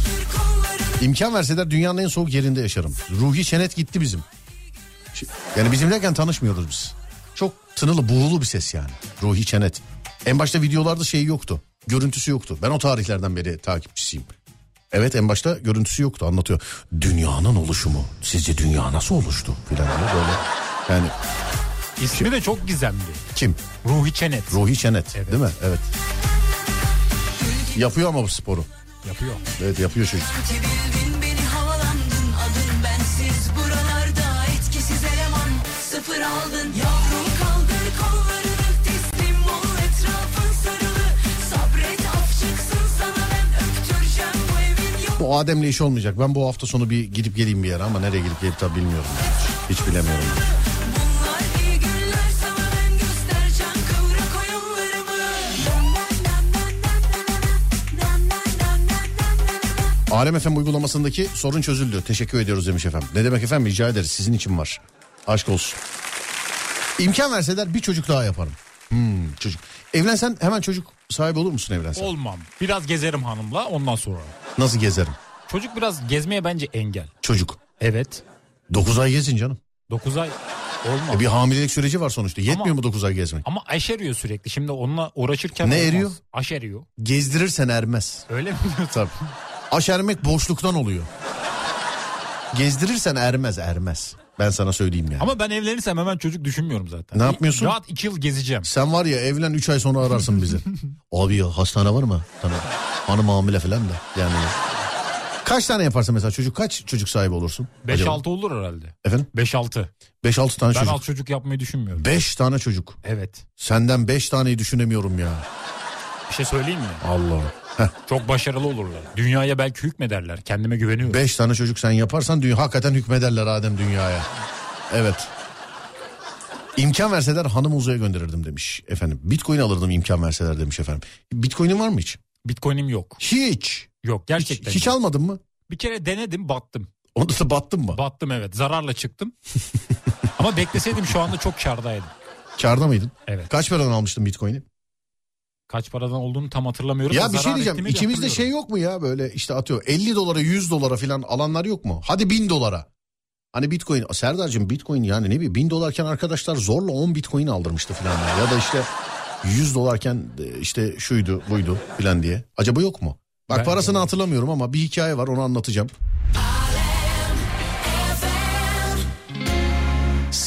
[1.02, 2.96] İmkan verseler dünyanın en soğuk yerinde yaşarım.
[3.12, 4.24] Ruhi Çenet gitti bizim.
[5.58, 6.92] Yani bizim derken tanışmıyoruz biz.
[7.36, 8.92] Çok tınılı buğulu bir ses yani.
[9.24, 9.82] Ruhi Çenet.
[10.26, 11.62] En başta videolarda şey yoktu.
[11.88, 12.58] Görüntüsü yoktu.
[12.62, 14.26] Ben o tarihlerden beri takipçisiyim.
[14.92, 16.62] Evet en başta görüntüsü yoktu anlatıyor.
[17.02, 18.06] Dünyanın oluşumu.
[18.22, 19.56] Sizce dünya nasıl oluştu?
[19.70, 20.32] Filan böyle.
[20.90, 21.08] Yani
[22.04, 23.00] İsmi de çok gizemli.
[23.36, 23.56] kim?
[23.86, 24.44] Ruhi Çenet.
[24.54, 25.32] Ruhi Çenet Evet.
[25.32, 25.50] değil mi?
[25.64, 25.80] Evet.
[27.78, 28.66] Yapıyor ama bu sporu.
[29.08, 29.32] Yapıyor.
[29.64, 30.28] Evet yapıyor çocuk.
[30.28, 35.50] Garanti bildin beni havalandın Adın bensiz buralarda Etkisiz eleman
[35.90, 38.50] sıfır aldın Yavrum kaldır kollarını
[45.20, 46.20] Bu Adem'le iş olmayacak.
[46.20, 49.06] Ben bu hafta sonu bir gidip geleyim bir yere ama nereye gidip gelip tabii bilmiyorum.
[49.70, 50.24] Hiç bilemiyorum.
[60.12, 62.02] Alem FM uygulamasındaki sorun çözüldü.
[62.08, 63.08] Teşekkür ediyoruz demiş efendim.
[63.16, 64.82] Ne demek efendim rica ederiz sizin için var.
[65.28, 65.80] Aşk olsun.
[67.00, 68.54] İmkan verseler bir çocuk daha yaparım.
[68.90, 69.62] Hmm, çocuk.
[69.94, 72.04] Evlensen hemen çocuk sahibi olur musun evlensen?
[72.04, 72.40] Olmam.
[72.62, 74.20] Biraz gezerim hanımla ondan sonra.
[74.58, 75.14] Nasıl gezerim?
[75.48, 77.08] Çocuk biraz gezmeye bence engel.
[77.22, 77.58] Çocuk.
[77.82, 78.24] Evet.
[78.74, 79.58] 9 ay gezin canım.
[79.92, 80.30] 9 ay
[80.86, 81.16] olmaz.
[81.16, 82.42] E bir hamilelik süreci var sonuçta.
[82.42, 83.44] Yetmiyor Ama- mu 9 ay gezmek?
[83.48, 84.50] Ama aş eriyor sürekli.
[84.50, 85.88] Şimdi onunla uğraşırken Ne olmaz.
[85.88, 86.12] eriyor?
[86.34, 86.82] Aş eriyor.
[87.04, 88.24] Gezdirirsen ermez.
[88.30, 88.58] Öyle mi?
[88.94, 89.10] Tabii.
[89.72, 91.04] Aşermek boşluktan oluyor.
[92.58, 94.16] Gezdirirsen ermez ermez.
[94.40, 95.22] Ben sana söyleyeyim yani.
[95.22, 97.20] Ama ben evlenirsem hemen çocuk düşünmüyorum zaten.
[97.20, 97.66] Ne yapmıyorsun?
[97.66, 98.66] Rahat 2 yıl gezeceğim.
[98.66, 100.58] Sen var ya evlen 3 ay sonra ararsın bizi.
[101.12, 102.22] Abi ya hastane var mı?
[102.42, 102.54] Sana
[103.08, 103.94] hanım hamile falan da.
[104.22, 104.34] Yani
[105.46, 107.68] Kaç tane yaparsın mesela çocuk kaç çocuk sahibi olursun?
[107.88, 108.86] 5-6 olur herhalde.
[109.06, 109.28] Efendim?
[109.36, 109.86] 5-6.
[110.26, 110.94] 5-6 tane Ben çocuk.
[110.96, 112.06] az çocuk yapmayı düşünmüyorum.
[112.06, 112.96] 5 tane çocuk.
[113.04, 113.46] Evet.
[113.56, 115.30] Senden 5 taneyi düşünemiyorum ya.
[116.30, 116.88] Bir şey söyleyeyim mi?
[117.08, 117.42] Allah.
[118.10, 119.02] Çok başarılı olurlar.
[119.16, 120.42] Dünyaya belki hükmederler.
[120.42, 121.14] Kendime güveniyorum.
[121.14, 124.24] 5 tane çocuk sen yaparsan dünya hakikaten hükmederler Adem dünyaya.
[124.94, 125.28] Evet.
[126.78, 129.20] İmkan verseler hanım uzaya gönderirdim demiş efendim.
[129.24, 131.02] Bitcoin alırdım imkan verseler demiş efendim.
[131.34, 132.18] Bitcoin'in var mı hiç?
[132.46, 133.16] Bitcoin'im yok.
[133.20, 133.88] Hiç.
[134.04, 134.72] Yok Hiç, gerçekten.
[134.72, 134.96] hiç yok.
[134.96, 135.40] almadın mı?
[135.72, 136.88] Bir kere denedim battım.
[137.16, 137.98] Onda da battın mı?
[137.98, 138.56] Battım evet.
[138.56, 139.32] Zararla çıktım.
[140.40, 142.06] Ama bekleseydim şu anda çok kardaydım.
[142.62, 143.12] Karda mıydın?
[143.28, 143.50] Evet.
[143.50, 144.62] Kaç paradan almıştın Bitcoin'i?
[145.70, 147.16] Kaç paradan olduğunu tam hatırlamıyorum.
[147.16, 147.88] Ya bir şey diyeceğim.
[147.88, 151.86] İçimizde şey yok mu ya böyle işte atıyor 50 dolara 100 dolara falan alanlar yok
[151.86, 152.02] mu?
[152.04, 152.86] Hadi 1000 dolara.
[153.54, 158.12] Hani Bitcoin Serdar'cığım Bitcoin yani ne bileyim 1000 dolarken arkadaşlar zorla 10 Bitcoin aldırmıştı falan
[158.12, 158.38] ya.
[158.38, 158.82] ya da işte
[159.44, 162.44] 100 dolarken e, işte şuydu buydu falan diye.
[162.58, 163.18] Acaba yok mu?
[163.50, 165.90] Bak Ben- parasını hatırlamıyorum ama bir hikaye var onu anlatacağım.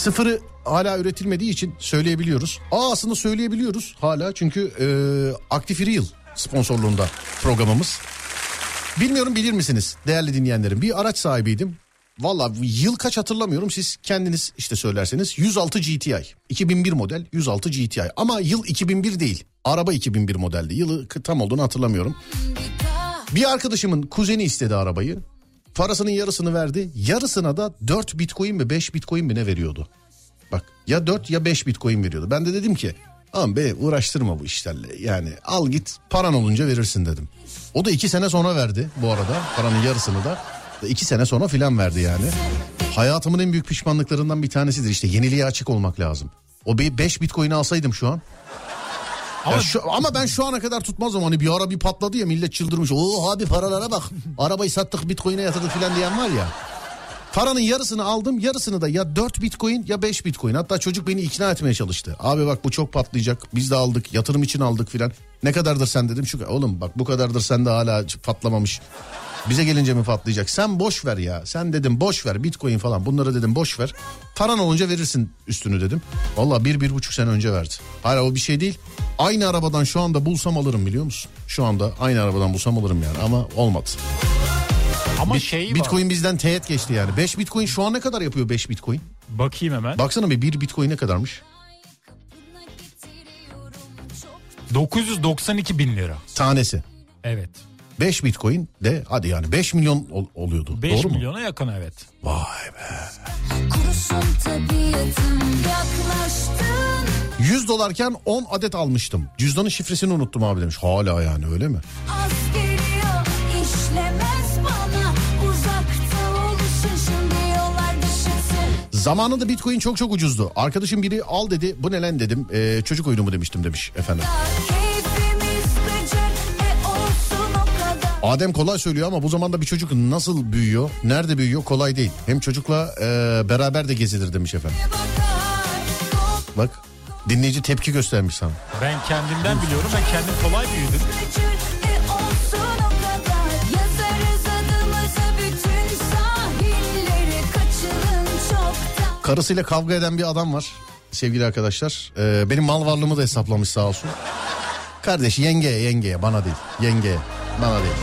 [0.02, 2.60] Sıfırı hala üretilmediği için söyleyebiliyoruz.
[2.70, 4.86] Aslında söyleyebiliyoruz hala çünkü e,
[5.50, 7.06] Active Real sponsorluğunda
[7.42, 8.00] programımız.
[9.00, 11.76] Bilmiyorum bilir misiniz değerli dinleyenlerim bir araç sahibiydim.
[12.18, 18.40] Valla yıl kaç hatırlamıyorum siz kendiniz işte söylerseniz 106 GTI 2001 model 106 GTI ama
[18.40, 22.16] yıl 2001 değil araba 2001 modeldi yılı tam olduğunu hatırlamıyorum.
[23.34, 25.18] Bir arkadaşımın kuzeni istedi arabayı
[25.74, 29.88] parasının yarısını verdi yarısına da 4 bitcoin mi 5 bitcoin mi ne veriyordu.
[30.52, 32.30] Bak ya 4 ya 5 bitcoin veriyordu.
[32.30, 32.94] Ben de dedim ki
[33.32, 34.88] aman be uğraştırma bu işlerle.
[34.98, 37.28] Yani al git paran olunca verirsin dedim.
[37.74, 40.38] O da 2 sene sonra verdi bu arada paranın yarısını da.
[40.88, 42.24] 2 sene sonra filan verdi yani.
[42.94, 46.30] Hayatımın en büyük pişmanlıklarından bir tanesidir işte yeniliğe açık olmak lazım.
[46.64, 48.20] O 5 bitcoin alsaydım şu an.
[49.44, 52.52] Ama şu, ama ben şu ana kadar tutmazdım hani bir ara bir patladı ya millet
[52.52, 52.92] çıldırmış.
[52.92, 54.02] Oo abi paralara bak
[54.38, 56.48] arabayı sattık bitcoin'e yatırdık filan diyen var ya.
[57.32, 60.54] Paranın yarısını aldım yarısını da ya 4 bitcoin ya 5 bitcoin.
[60.54, 62.16] Hatta çocuk beni ikna etmeye çalıştı.
[62.18, 65.12] Abi bak bu çok patlayacak biz de aldık yatırım için aldık filan.
[65.42, 68.80] Ne kadardır sen dedim şu oğlum bak bu kadardır sende hala patlamamış.
[69.48, 70.50] Bize gelince mi patlayacak?
[70.50, 71.46] Sen boş ver ya.
[71.46, 73.94] Sen dedim boş ver bitcoin falan bunları dedim boş ver.
[74.36, 76.02] Paran olunca verirsin üstünü dedim.
[76.36, 77.74] Valla bir, bir buçuk sene önce verdi.
[78.02, 78.78] Hala o bir şey değil.
[79.18, 81.30] Aynı arabadan şu anda bulsam alırım biliyor musun?
[81.46, 83.90] Şu anda aynı arabadan bulsam alırım yani ama olmadı.
[85.20, 85.74] Ama Bit- şey var.
[85.74, 87.16] bitcoin bizden teğet geçti yani.
[87.16, 89.00] 5 bitcoin şu an ne kadar yapıyor 5 bitcoin?
[89.28, 89.98] Bakayım hemen.
[89.98, 91.42] Baksana bir 1 bitcoin ne kadarmış?
[94.74, 96.16] 992 bin lira.
[96.34, 96.82] Tanesi.
[97.24, 97.50] Evet.
[98.00, 100.82] 5 bitcoin de hadi yani 5 milyon ol- oluyordu.
[100.82, 101.14] 5 Doğru mu?
[101.14, 101.94] milyona yakın evet.
[102.22, 102.42] Vay
[102.74, 102.98] be.
[103.70, 107.06] Kurusun tabiatım yaklaştın
[107.40, 109.28] 100 dolarken 10 adet almıştım.
[109.38, 110.76] Cüzdanın şifresini unuttum abi demiş.
[110.76, 111.78] Hala yani öyle mi?
[112.10, 112.30] Az
[119.02, 120.52] Zamanında bitcoin çok çok ucuzdu.
[120.56, 121.76] Arkadaşım biri al dedi.
[121.78, 122.46] Bu ne lan dedim.
[122.52, 124.24] Ee, çocuk oyunu mu demiştim demiş efendim.
[128.22, 130.90] Adem kolay söylüyor ama bu zamanda bir çocuk nasıl büyüyor?
[131.04, 131.62] Nerede büyüyor?
[131.64, 132.10] Kolay değil.
[132.26, 133.06] Hem çocukla e,
[133.48, 134.78] beraber de gezilir demiş efendim.
[136.56, 136.70] Bak
[137.28, 138.50] dinleyici tepki göstermiş sana.
[138.80, 141.00] Ben kendimden biliyorum ben kendim kolay büyüdüm.
[149.22, 150.72] Karısıyla kavga eden bir adam var
[151.10, 152.12] sevgili arkadaşlar.
[152.18, 154.10] Ee, benim mal varlığımı da hesaplamış sağ olsun.
[155.02, 156.56] Kardeş yengeye yengeye bana değil.
[156.80, 157.18] Yengeye
[157.62, 157.94] bana değil.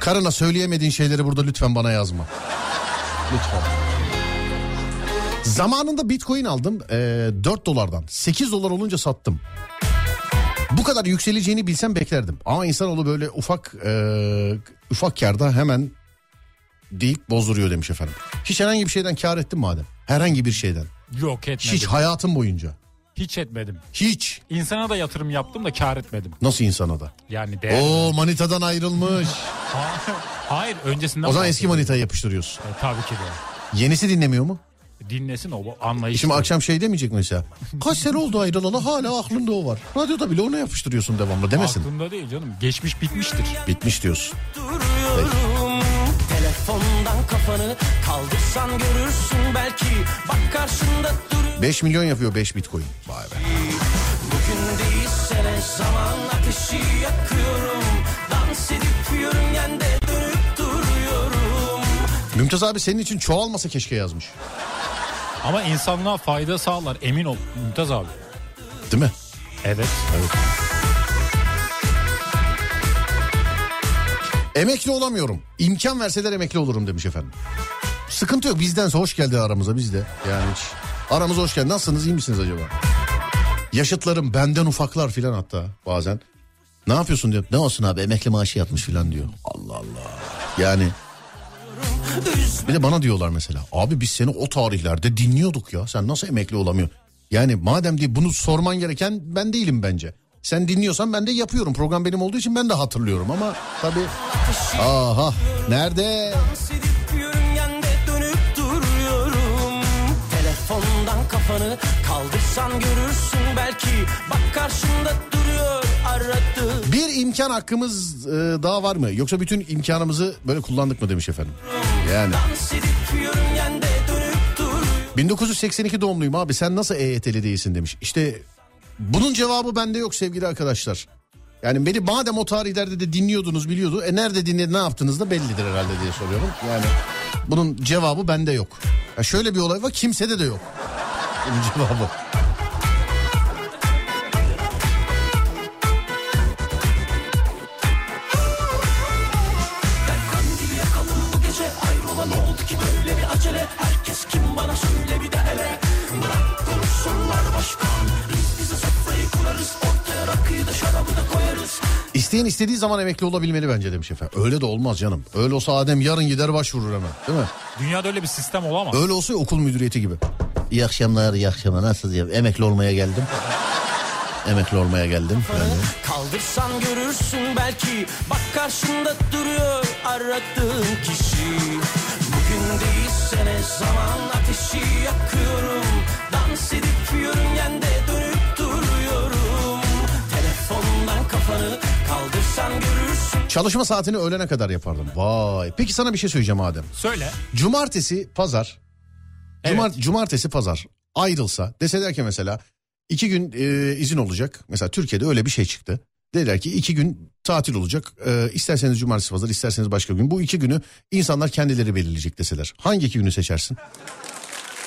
[0.00, 2.26] Karına söyleyemediğin şeyleri burada lütfen bana yazma.
[3.34, 3.60] Lütfen.
[5.42, 8.04] Zamanında bitcoin aldım ee, 4 dolardan.
[8.08, 9.40] 8 dolar olunca sattım.
[10.70, 12.38] Bu kadar yükseleceğini bilsem beklerdim.
[12.44, 14.52] Ama insanoğlu böyle ufak ee,
[14.90, 15.90] ufak karda hemen
[16.92, 18.14] deyip bozduruyor demiş efendim.
[18.44, 19.86] Hiç herhangi bir şeyden kar ettin mi Adem?
[20.06, 20.84] Herhangi bir şeyden.
[21.20, 21.58] Yok etmedim.
[21.58, 22.70] Hiç Hiç, hayatın boyunca.
[23.18, 23.78] etmedim.
[23.92, 24.40] Hiç.
[24.50, 26.32] İnsana da yatırım yaptım da kar etmedim.
[26.42, 27.12] Nasıl insana da?
[27.28, 27.82] Yani değer.
[27.82, 29.28] Oo manitadan ayrılmış.
[30.48, 32.60] Hayır öncesinden o zaman eski manitayı yapıştırıyorsun.
[32.62, 33.78] E, tabii ki de.
[33.82, 34.58] Yenisi dinlemiyor mu?
[35.10, 36.20] Dinlesin o anlayış.
[36.20, 37.44] Şimdi akşam şey demeyecek mesela.
[37.84, 39.78] Kaç sene oldu ayrılalı hala aklında o var.
[39.96, 41.80] Radyoda bile onu yapıştırıyorsun devamlı demesin.
[41.80, 42.54] Aklımda değil canım.
[42.60, 43.46] Geçmiş bitmiştir.
[43.68, 44.38] Bitmiş diyorsun.
[44.54, 45.55] duruyorum
[46.66, 49.86] Telefondan kafanı kaldırsan görürsün belki
[50.28, 52.84] Bak karşında duruyor 5 milyon yapıyor 5 bitcoin.
[53.08, 53.34] Vay be.
[54.26, 57.84] Bugün değilse ne zaman ateşi yakıyorum
[58.30, 61.80] Dans edip yörüngende dönüp duruyorum
[62.36, 64.24] Mümtaz abi senin için çoğalmasa keşke yazmış.
[65.44, 68.08] Ama insanlığa fayda sağlar emin ol Mümtaz abi.
[68.92, 69.10] Değil mi?
[69.64, 69.88] Evet.
[74.56, 75.42] Emekli olamıyorum.
[75.58, 77.30] İmkan verseler emekli olurum demiş efendim.
[78.10, 80.06] Sıkıntı yok bizdense hoş geldi aramıza biz de.
[80.30, 80.62] Yani hiç.
[81.10, 81.68] Aramıza hoş geldi.
[81.68, 82.60] Nasılsınız iyi misiniz acaba?
[83.72, 86.20] Yaşıtlarım benden ufaklar filan hatta bazen.
[86.86, 87.44] Ne yapıyorsun diyor.
[87.50, 89.26] Ne olsun abi emekli maaşı yatmış filan diyor.
[89.44, 90.18] Allah Allah.
[90.58, 90.88] Yani
[92.68, 93.60] bir de bana diyorlar mesela.
[93.72, 95.86] Abi biz seni o tarihlerde dinliyorduk ya.
[95.86, 96.88] Sen nasıl emekli olamıyor?
[97.30, 100.14] Yani madem diye bunu sorman gereken ben değilim bence.
[100.46, 101.72] Sen dinliyorsan ben de yapıyorum.
[101.72, 104.06] Program benim olduğu için ben de hatırlıyorum ama tabii.
[104.80, 105.34] Aha
[105.68, 106.34] nerede?
[110.30, 111.76] Telefondan kafanı
[112.06, 113.88] kaldırsan görürsün belki
[114.30, 118.30] Bak karşında duruyor aradı Bir imkan hakkımız e,
[118.62, 119.12] daha var mı?
[119.12, 121.54] Yoksa bütün imkanımızı böyle kullandık mı demiş efendim.
[122.12, 127.96] Yani Dans edip yörüngende dönüp duruyor 1982 doğumluyum abi sen nasıl EYT'li değilsin demiş.
[128.00, 128.42] İşte
[128.98, 131.06] bunun cevabı bende yok sevgili arkadaşlar.
[131.62, 134.02] Yani beni madem o tarihlerde de dinliyordunuz biliyordu.
[134.02, 136.48] E nerede dinledi ne yaptınız da bellidir herhalde diye soruyorum.
[136.68, 136.84] Yani
[137.48, 138.68] bunun cevabı bende yok.
[139.18, 140.60] Ya şöyle bir olay var kimsede de yok.
[141.46, 142.10] Bunun cevabı.
[162.26, 164.44] İsteyen istediği zaman emekli olabilmeli bence demiş efendim.
[164.44, 165.24] Öyle de olmaz canım.
[165.34, 167.44] Öyle olsa Adem yarın gider başvurur hemen değil mi?
[167.80, 168.94] Dünyada öyle bir sistem olamaz.
[168.94, 170.14] Öyle olsa okul müdüriyeti gibi.
[170.70, 171.82] İyi akşamlar, iyi akşamlar.
[171.82, 172.14] Nasılsınız?
[172.14, 172.38] ya?
[172.38, 173.24] Emekli olmaya geldim.
[174.48, 175.44] Emekli olmaya geldim.
[175.58, 175.72] Yani.
[176.06, 181.52] Kaldırsan görürsün belki Bak karşında duruyor aradığın kişi
[182.28, 185.86] Bugün değilse ne zaman ateşi yakıyorum
[186.32, 189.80] Dans edip yörüngende dönüp duruyorum
[190.34, 191.78] Telefondan kafanı
[193.48, 195.06] Çalışma saatini öğlene kadar yapardım.
[195.14, 195.72] Vay.
[195.76, 196.84] Peki sana bir şey söyleyeceğim Adem.
[196.92, 197.30] Söyle.
[197.54, 198.78] Cumartesi, pazar.
[199.64, 199.76] Evet.
[199.76, 202.60] Cumart- cumartesi, pazar ayrılsa deseler ki mesela
[203.08, 204.60] iki gün e, izin olacak.
[204.68, 206.00] Mesela Türkiye'de öyle bir şey çıktı.
[206.34, 208.12] Dediler ki iki gün tatil olacak.
[208.26, 210.30] E, isterseniz cumartesi, pazar, isterseniz başka gün.
[210.30, 212.74] Bu iki günü insanlar kendileri belirleyecek deseler.
[212.78, 213.76] Hangi iki günü seçersin?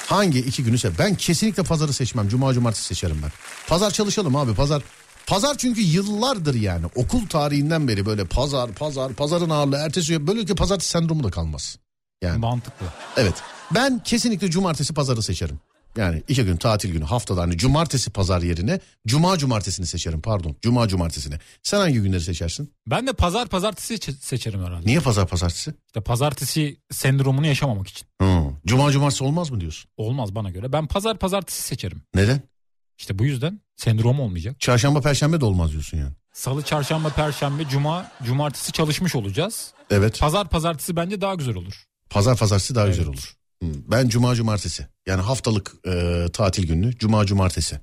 [0.08, 0.92] Hangi iki günü seç?
[1.00, 2.30] Ben kesinlikle pazarı seçmem.
[2.30, 3.32] Cuma, cumartesi seçerim ben.
[3.68, 4.54] Pazar çalışalım abi.
[4.54, 4.82] Pazar
[5.30, 10.46] Pazar çünkü yıllardır yani okul tarihinden beri böyle pazar pazar pazarın ağırlığı ertesi gün böyle
[10.46, 11.78] ki pazartesi sendromu da kalmaz.
[12.22, 12.86] Yani Mantıklı.
[13.18, 13.34] evet
[13.76, 15.60] ben kesinlikle cumartesi pazarı seçerim.
[15.98, 20.56] Yani iki gün tatil günü haftada hani cumartesi pazar yerine cuma cumartesini seçerim pardon.
[20.62, 21.36] Cuma cumartesini.
[21.64, 22.74] Sen hangi günleri seçersin?
[22.88, 24.86] Ben de pazar pazartesi çe- seçerim herhalde.
[24.88, 25.74] Niye pazar pazartesi?
[25.88, 28.08] İşte pazartesi sendromunu yaşamamak için.
[28.22, 28.42] Hı.
[28.66, 29.92] Cuma cumartesi olmaz mı diyorsun?
[29.98, 30.74] Olmaz bana göre.
[30.74, 32.02] Ben pazar pazartesi seçerim.
[32.16, 32.42] Neden?
[33.00, 34.60] İşte bu yüzden sendrom olmayacak.
[34.60, 36.12] Çarşamba perşembe de olmaz diyorsun yani.
[36.34, 39.74] Salı, çarşamba, perşembe, cuma, cumartesi çalışmış olacağız.
[39.90, 40.20] Evet.
[40.20, 41.84] Pazar pazartesi bence daha güzel olur.
[42.10, 43.10] Pazar pazartesi daha güzel Evet.
[43.10, 43.34] olur.
[43.64, 43.80] Hı.
[43.92, 44.88] Ben cuma cumartesi.
[45.08, 47.80] Yani haftalık e, tatil günü cuma cumartesi.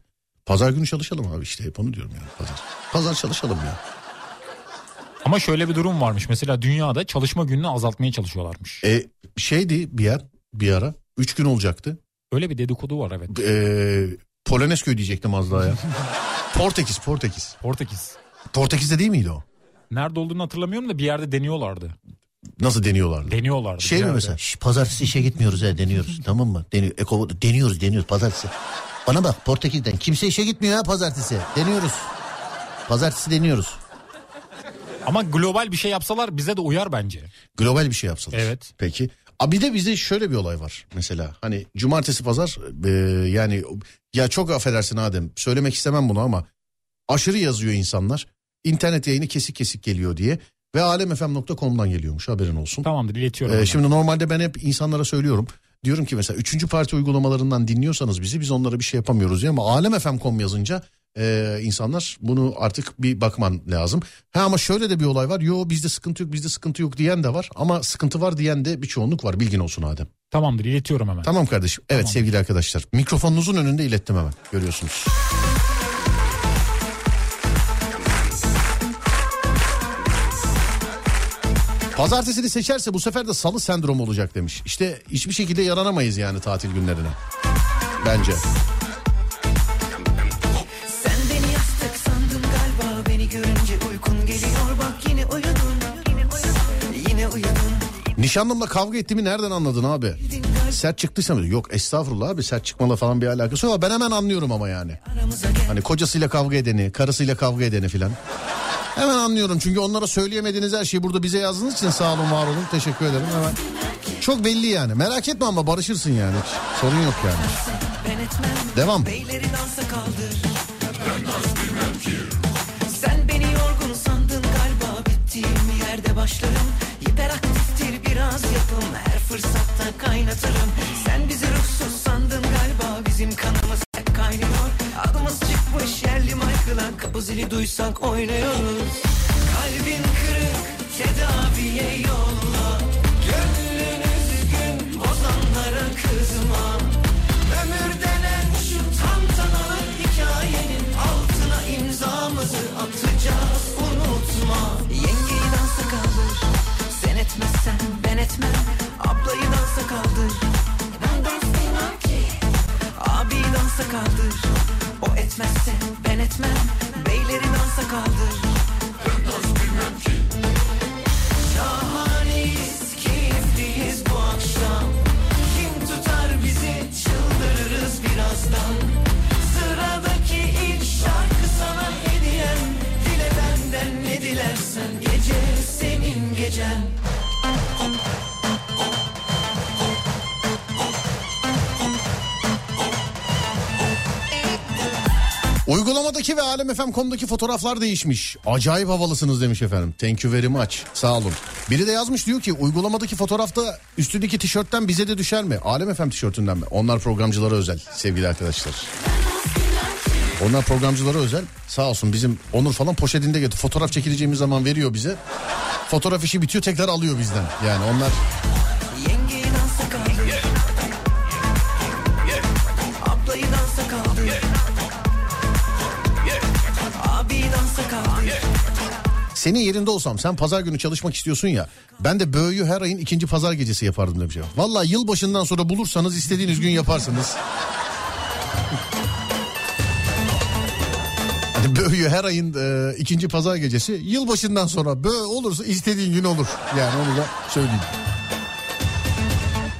[0.46, 2.60] Pazar günü çalışalım abi işte hep onu diyorum yani pazar.
[2.92, 3.80] Pazar çalışalım ya.
[5.24, 6.28] Ama şöyle bir durum varmış.
[6.28, 8.84] Mesela dünyada çalışma gününü azaltmaya çalışıyorlarmış.
[8.84, 9.06] E,
[9.36, 10.20] şeydi bir yer
[10.54, 10.94] bir ara.
[11.18, 11.98] Üç gün olacaktı.
[12.32, 13.40] Öyle bir dedikodu var evet.
[13.40, 14.16] E,
[14.46, 15.74] Polonezköy diyecektim az daha ya.
[16.54, 17.56] Portekiz Portekiz.
[17.62, 18.12] Portekiz.
[18.52, 19.42] Portekiz'de değil miydi o?
[19.90, 21.90] Nerede olduğunu hatırlamıyorum da bir yerde deniyorlardı.
[22.60, 23.30] Nasıl deniyorlardı?
[23.30, 23.82] Deniyorlardı.
[23.82, 24.14] Şey bir mi yerde.
[24.14, 24.38] mesela?
[24.38, 26.64] "Şş, pazartesi işe gitmiyoruz ha deniyoruz tamam mı?
[26.72, 28.48] Deniyor, eko, deniyoruz deniyoruz pazartesi.
[29.06, 31.36] Bana bak Portekiz'den kimse işe gitmiyor ha pazartesi.
[31.56, 31.92] Deniyoruz.
[32.88, 33.74] Pazartesi deniyoruz.
[35.06, 37.20] Ama global bir şey yapsalar bize de uyar bence.
[37.56, 38.38] Global bir şey yapsalar.
[38.38, 38.72] Evet.
[38.78, 39.10] Peki.
[39.38, 41.36] A bir de bizde şöyle bir olay var mesela.
[41.40, 42.90] Hani cumartesi pazar e,
[43.28, 43.62] yani
[44.14, 46.46] ya çok affedersin Adem söylemek istemem bunu ama
[47.08, 48.26] aşırı yazıyor insanlar.
[48.64, 50.38] İnternet yayını kesik kesik geliyor diye
[50.74, 52.82] ve alemfm.com'dan geliyormuş haberin olsun.
[52.82, 53.58] Tamamdır iletiyorum.
[53.58, 55.46] Ee, şimdi normalde ben hep insanlara söylüyorum.
[55.84, 59.74] Diyorum ki mesela üçüncü parti uygulamalarından dinliyorsanız bizi biz onlara bir şey yapamıyoruz diye ama
[59.76, 60.82] alemfm.com yazınca
[61.16, 64.00] e, insanlar bunu artık bir bakman lazım.
[64.30, 65.40] Ha ama şöyle de bir olay var.
[65.40, 68.82] Yo bizde sıkıntı yok bizde sıkıntı yok diyen de var ama sıkıntı var diyen de
[68.82, 70.06] bir çoğunluk var bilgin olsun Adem.
[70.30, 71.22] Tamamdır iletiyorum hemen.
[71.22, 71.84] Tamam kardeşim.
[71.88, 72.12] Evet Tamam.
[72.12, 75.04] sevgili arkadaşlar mikrofonunuzun önünde ilettim hemen görüyorsunuz.
[81.96, 84.62] Pazartesini seçerse bu sefer de salı sendromu olacak demiş.
[84.66, 87.08] İşte hiçbir şekilde yaranamayız yani tatil günlerine.
[88.06, 88.32] Bence.
[98.36, 100.14] Nişanlımla kavga ettiğimi nereden anladın abi?
[100.70, 103.82] Sert çıktıysam yok estağfurullah abi sert çıkmalı falan bir alakası yok.
[103.82, 104.98] Ben hemen anlıyorum ama yani.
[105.68, 108.10] Hani kocasıyla kavga edeni, karısıyla kavga edeni filan.
[108.94, 112.64] Hemen anlıyorum çünkü onlara söyleyemediğiniz her şeyi burada bize yazdığınız için sağ olun var olun
[112.70, 113.54] teşekkür ederim hemen.
[114.20, 118.16] Çok belli yani merak etme ama barışırsın yani hiç sorun yok yani.
[118.76, 119.04] Devam.
[123.00, 125.48] Sen beni yorgun sandın galiba Bittiğim
[125.88, 126.66] yerde başlarım
[127.16, 128.94] Hiperaktiftir biraz yapım.
[129.04, 130.70] Her fırsatta kaynatırım.
[131.06, 133.06] Sen bizi ruhsuz sandın galiba.
[133.06, 134.68] Bizim kanımız hep kaynıyor.
[135.04, 138.92] Adımız çıkmış yerli Michael'a Kapı zili duysak oynuyoruz.
[139.52, 140.56] Kalbin kırık
[140.98, 142.80] tedaviye yolla.
[143.26, 146.78] Gönlün üzgün bozanlara kızma
[157.36, 158.50] etmezsen ben etmem.
[159.00, 160.32] Ablayı dansa kaldır,
[161.02, 162.20] ben dans bilmem ki.
[163.00, 164.34] Abi dansa kaldır,
[165.02, 165.72] o etmezse
[166.08, 166.58] ben etmem.
[167.06, 168.34] Beyleri dansa kaldır,
[169.06, 170.12] ben dans bilmem ki.
[171.54, 174.88] Şahaneyiz, keyifliyiz bu akşam.
[175.56, 176.74] Kim tutar bizi
[177.04, 178.74] çıldırırız birazdan
[179.54, 182.62] Sıradaki ilk şarkı sana hediyem
[183.04, 186.85] Dile benden ne dilersen gece senin gecen
[195.66, 198.36] Uygulamadaki ve alemfm.com'daki fotoğraflar değişmiş.
[198.46, 199.94] Acayip havalısınız demiş efendim.
[199.98, 200.76] Thank you very much.
[200.94, 201.32] Sağ olun.
[201.70, 205.58] Biri de yazmış diyor ki uygulamadaki fotoğrafta üstündeki tişörtten bize de düşer mi?
[205.64, 206.64] Alem FM tişörtünden mi?
[206.70, 208.74] Onlar programcılara özel sevgili arkadaşlar.
[210.46, 211.44] Onlar programcılara özel.
[211.68, 213.58] Sağ olsun bizim Onur falan poşetinde getir.
[213.58, 215.16] Fotoğraf çekileceğimiz zaman veriyor bize.
[215.90, 217.44] Fotoğraf işi bitiyor tekrar alıyor bizden.
[217.66, 218.10] Yani onlar
[229.46, 231.68] Senin yerinde olsam sen pazar günü çalışmak istiyorsun ya.
[232.00, 234.36] Ben de böğüyü her ayın ikinci pazar gecesi yapardım demiş.
[234.56, 237.34] Valla yılbaşından sonra bulursanız istediğiniz gün yaparsınız.
[241.54, 246.46] Hani böğüyü her ayın e, ikinci pazar gecesi yılbaşından sonra böğ olursa istediğin gün olur.
[246.78, 247.80] Yani onu da söyleyeyim.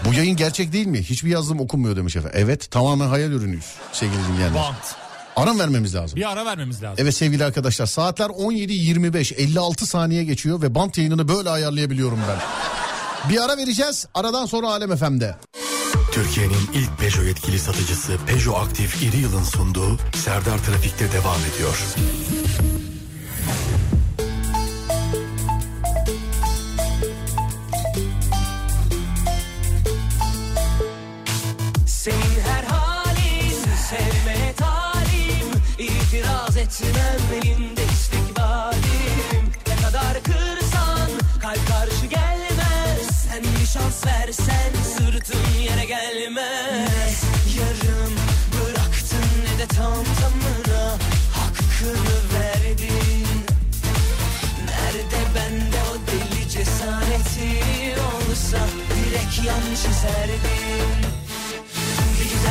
[0.09, 1.03] Bu yayın gerçek değil mi?
[1.03, 2.39] Hiçbir yazdım okunmuyor demiş efendim.
[2.43, 4.55] Evet tamamen hayal ürünüyüz sevgili dinleyenler.
[4.55, 5.06] Bant.
[5.37, 6.17] Aram vermemiz lazım.
[6.17, 6.97] Bir ara vermemiz lazım.
[6.99, 12.39] Evet sevgili arkadaşlar saatler 17.25 56 saniye geçiyor ve bant yayınını böyle ayarlayabiliyorum ben.
[13.31, 15.37] Bir ara vereceğiz aradan sonra Alem FM'de.
[16.13, 21.79] Türkiye'nin ilk Peugeot yetkili satıcısı Peugeot Aktif İri Yıl'ın sunduğu Serdar Trafik'te devam ediyor.
[36.77, 41.11] İtiraz etmem elinde istikbalim Ne kadar kırsan
[41.41, 43.29] kalp karşı gelmez.
[43.29, 47.25] Sen bir şans versen sırtın yere gelmez.
[47.59, 48.13] Yarım
[48.53, 50.99] bıraktın ne de tam tamına
[51.33, 53.27] Hakkını verdin.
[54.67, 58.59] Nerede bende o deli cesareti olsa
[58.91, 60.41] Direkt yan çizerdin.
[60.45, 60.56] bir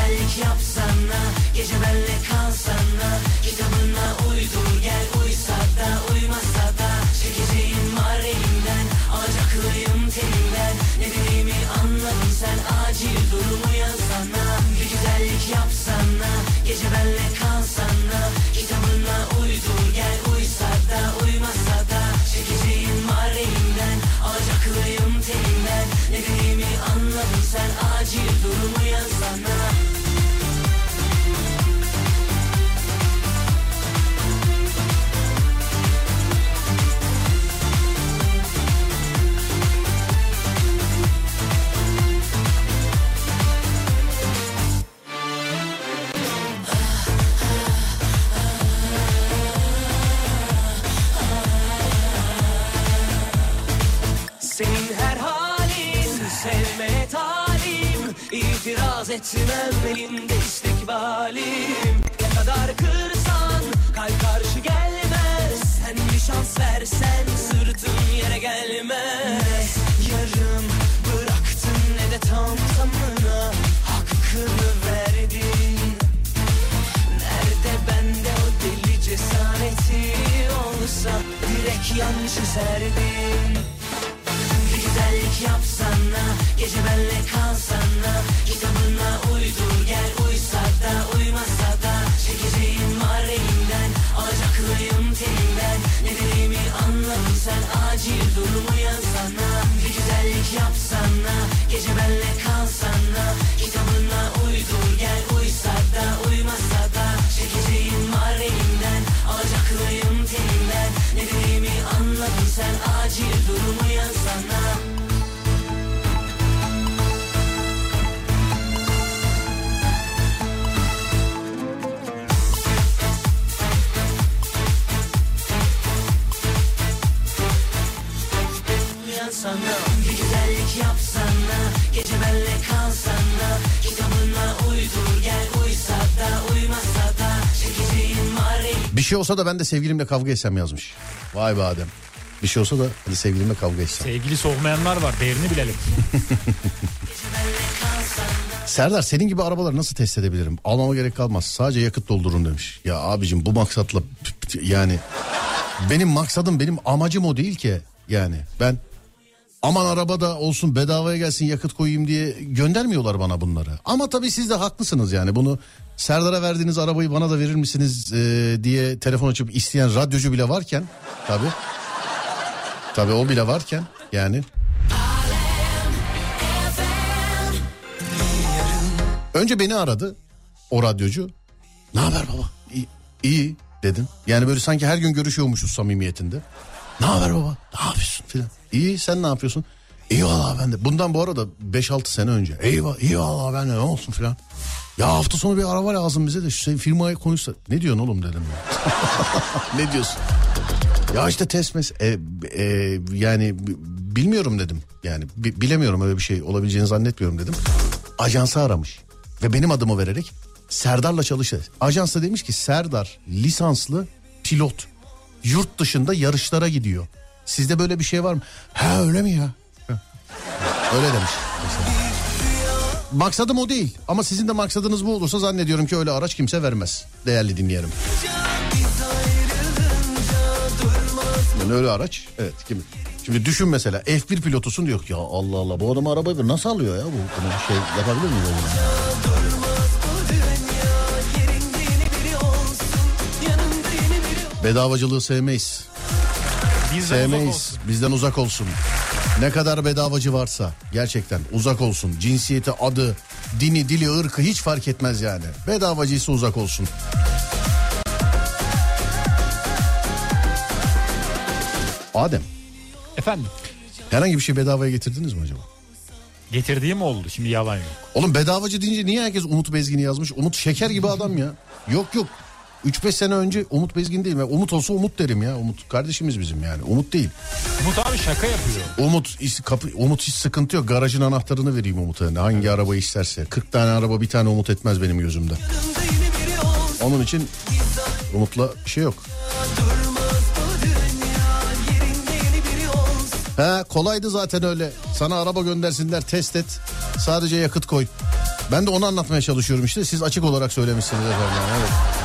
[0.05, 1.21] güzellik yapsana
[1.55, 3.09] Gece benle kalsana
[3.43, 6.89] Kitabına uydur gel Uysa da uymasa da
[7.21, 8.85] Çekeceğim var elimden
[9.15, 14.45] Alacaklıyım telinden Ne dediğimi anladın sen Acil durumu yazsana
[14.79, 16.31] Bir güzellik yapsana
[16.67, 18.21] Gece benle kalsana
[59.25, 63.63] İtiraz etmem elinde istikbalim Ne kadar kırsan
[63.95, 65.59] kalp karşı gelmez.
[65.79, 69.77] Sen bir şans versen sırtın yere gelmez.
[70.11, 70.65] Yarım
[71.05, 73.51] bıraktın ne de tam tamına
[73.85, 75.79] Hakkını verdin.
[77.19, 80.15] Nerede bende o deli cesareti?
[80.51, 81.11] Olsa
[81.41, 83.74] Direkt yan çizerdin
[85.05, 86.23] güzellik yapsana
[86.57, 88.13] Gece benle kalsana.
[88.45, 91.93] Kitabına uydur gel Uysa da uymasa da.
[92.25, 95.79] Çekeceğim var elimden Alacaklıyım telinden.
[96.03, 99.49] Ne dediğimi anladın sen Acil durumu yazsana.
[99.77, 101.35] Bir güzellik yapsana
[101.71, 103.25] Gece benle kalsana.
[103.57, 107.05] Kitabına uydur gel Uysa da uymasa da.
[107.37, 109.01] Çekeceğim var elimden
[109.31, 110.89] Alacaklıyım telinden.
[111.15, 113.34] Ne dediğimi anladın sen Acil
[139.05, 140.93] şey olsa da ben de sevgilimle kavga etsem yazmış.
[141.33, 141.87] Vay be Adem.
[142.43, 144.07] Bir şey olsa da hadi sevgilimle kavga etsem.
[144.07, 145.75] Sevgilisi olmayanlar var değerini bilelim.
[148.65, 150.57] Serdar senin gibi arabaları nasıl test edebilirim?
[150.63, 151.45] Almama gerek kalmaz.
[151.45, 152.79] Sadece yakıt doldururum demiş.
[152.85, 153.99] Ya abicim bu maksatla
[154.61, 154.99] yani
[155.89, 157.81] benim maksadım benim amacım o değil ki.
[158.09, 158.77] Yani ben
[159.65, 163.69] aman arabada olsun bedavaya gelsin yakıt koyayım diye göndermiyorlar bana bunları.
[163.85, 165.59] Ama tabii siz de haklısınız yani bunu
[165.97, 170.83] Serdar'a verdiğiniz arabayı bana da verir misiniz e, diye telefon açıp isteyen radyocu bile varken
[171.27, 171.47] tabii.
[172.95, 174.43] Tabii o bile varken yani
[179.33, 180.15] Önce beni aradı
[180.71, 181.29] o radyocu.
[181.93, 182.49] Ne haber baba?
[182.73, 182.87] İyi,
[183.23, 184.07] iyi dedim.
[184.27, 186.41] Yani böyle sanki her gün görüşüyormuşuz samimiyetinde.
[186.99, 187.57] Ne haber baba?
[187.79, 188.47] Ne yapıyorsun filan.
[188.75, 189.65] İyi sen ne yapıyorsun?
[190.09, 190.85] İyi valla ben de.
[190.85, 192.57] Bundan bu arada 5-6 sene önce.
[192.61, 194.37] Eyvah iyi valla ben de ne olsun filan.
[194.97, 197.51] Ya hafta sonu bir araba lazım bize de şu firmaya konuşsa.
[197.69, 198.91] Ne diyorsun oğlum dedim ya.
[199.85, 200.17] ne diyorsun?
[201.15, 202.17] Ya işte test mes e,
[202.57, 202.63] e,
[203.13, 203.55] yani
[204.15, 204.81] bilmiyorum dedim.
[205.03, 207.53] Yani bi- bilemiyorum öyle bir şey olabileceğini zannetmiyorum dedim.
[208.17, 208.99] Ajansı aramış
[209.43, 210.31] ve benim adımı vererek
[210.69, 211.61] Serdar'la çalıştı.
[211.81, 214.07] Ajans da demiş ki Serdar lisanslı
[214.43, 214.87] pilot.
[215.43, 217.07] Yurt dışında yarışlara gidiyor.
[217.45, 218.41] Sizde böyle bir şey var mı?
[218.73, 219.49] Ha öyle mi ya?
[220.95, 221.31] Öyle demiş.
[221.63, 222.05] mesela.
[223.11, 227.05] Maksadım o değil ama sizin de maksadınız bu olursa zannediyorum ki öyle araç kimse vermez.
[227.25, 227.89] Değerli dinleyelim.
[231.61, 232.83] Yani öyle araç evet kim?
[233.25, 237.03] Şimdi düşün mesela F1 pilotusun diyor ya Allah Allah bu adam arabayı nasıl alıyor ya
[237.05, 238.55] bu bunu şey yapabilir mi böyle?
[244.63, 245.83] Bedavacılığı sevmeyiz.
[246.95, 247.73] Bizden Sevmeyiz.
[247.87, 248.67] Bizden uzak olsun.
[249.39, 252.15] Ne kadar bedavacı varsa gerçekten uzak olsun.
[252.19, 253.17] Cinsiyeti, adı,
[253.59, 255.45] dini, dili, ırkı hiç fark etmez yani.
[255.67, 256.87] Bedavacıysa uzak olsun.
[262.13, 262.41] Adem
[263.17, 263.47] Efendim
[264.09, 265.59] herhangi bir şey bedavaya getirdiniz mi acaba?
[266.51, 267.85] getirdiğim oldu şimdi yalan yok.
[268.13, 270.31] Oğlum bedavacı deyince niye herkes Umut Bezgin'i yazmış?
[270.31, 271.53] Umut şeker gibi adam ya.
[271.91, 272.27] Yok yok.
[272.85, 274.35] 3-5 sene önce Umut Bezgin değil.
[274.37, 275.57] Ben Umut olsa Umut derim ya.
[275.57, 276.83] Umut kardeşimiz bizim yani.
[276.83, 277.29] Umut değil.
[277.81, 278.85] Umut abi şaka yapıyor.
[278.97, 280.87] Umut kapı, Umut hiç sıkıntı yok.
[280.87, 282.25] Garajın anahtarını vereyim Umut'a.
[282.25, 283.45] Yani Hangi arabayı isterse.
[283.45, 285.53] 40 tane araba bir tane Umut etmez benim gözümde.
[287.01, 287.47] Onun için
[288.33, 289.13] Umut'la bir şey yok.
[293.57, 294.91] He kolaydı zaten öyle.
[295.17, 296.65] Sana araba göndersinler test et.
[297.19, 298.05] Sadece yakıt koy.
[298.71, 300.05] Ben de onu anlatmaya çalışıyorum işte.
[300.05, 301.47] Siz açık olarak söylemişsiniz efendim.
[301.57, 302.24] yani, Evet.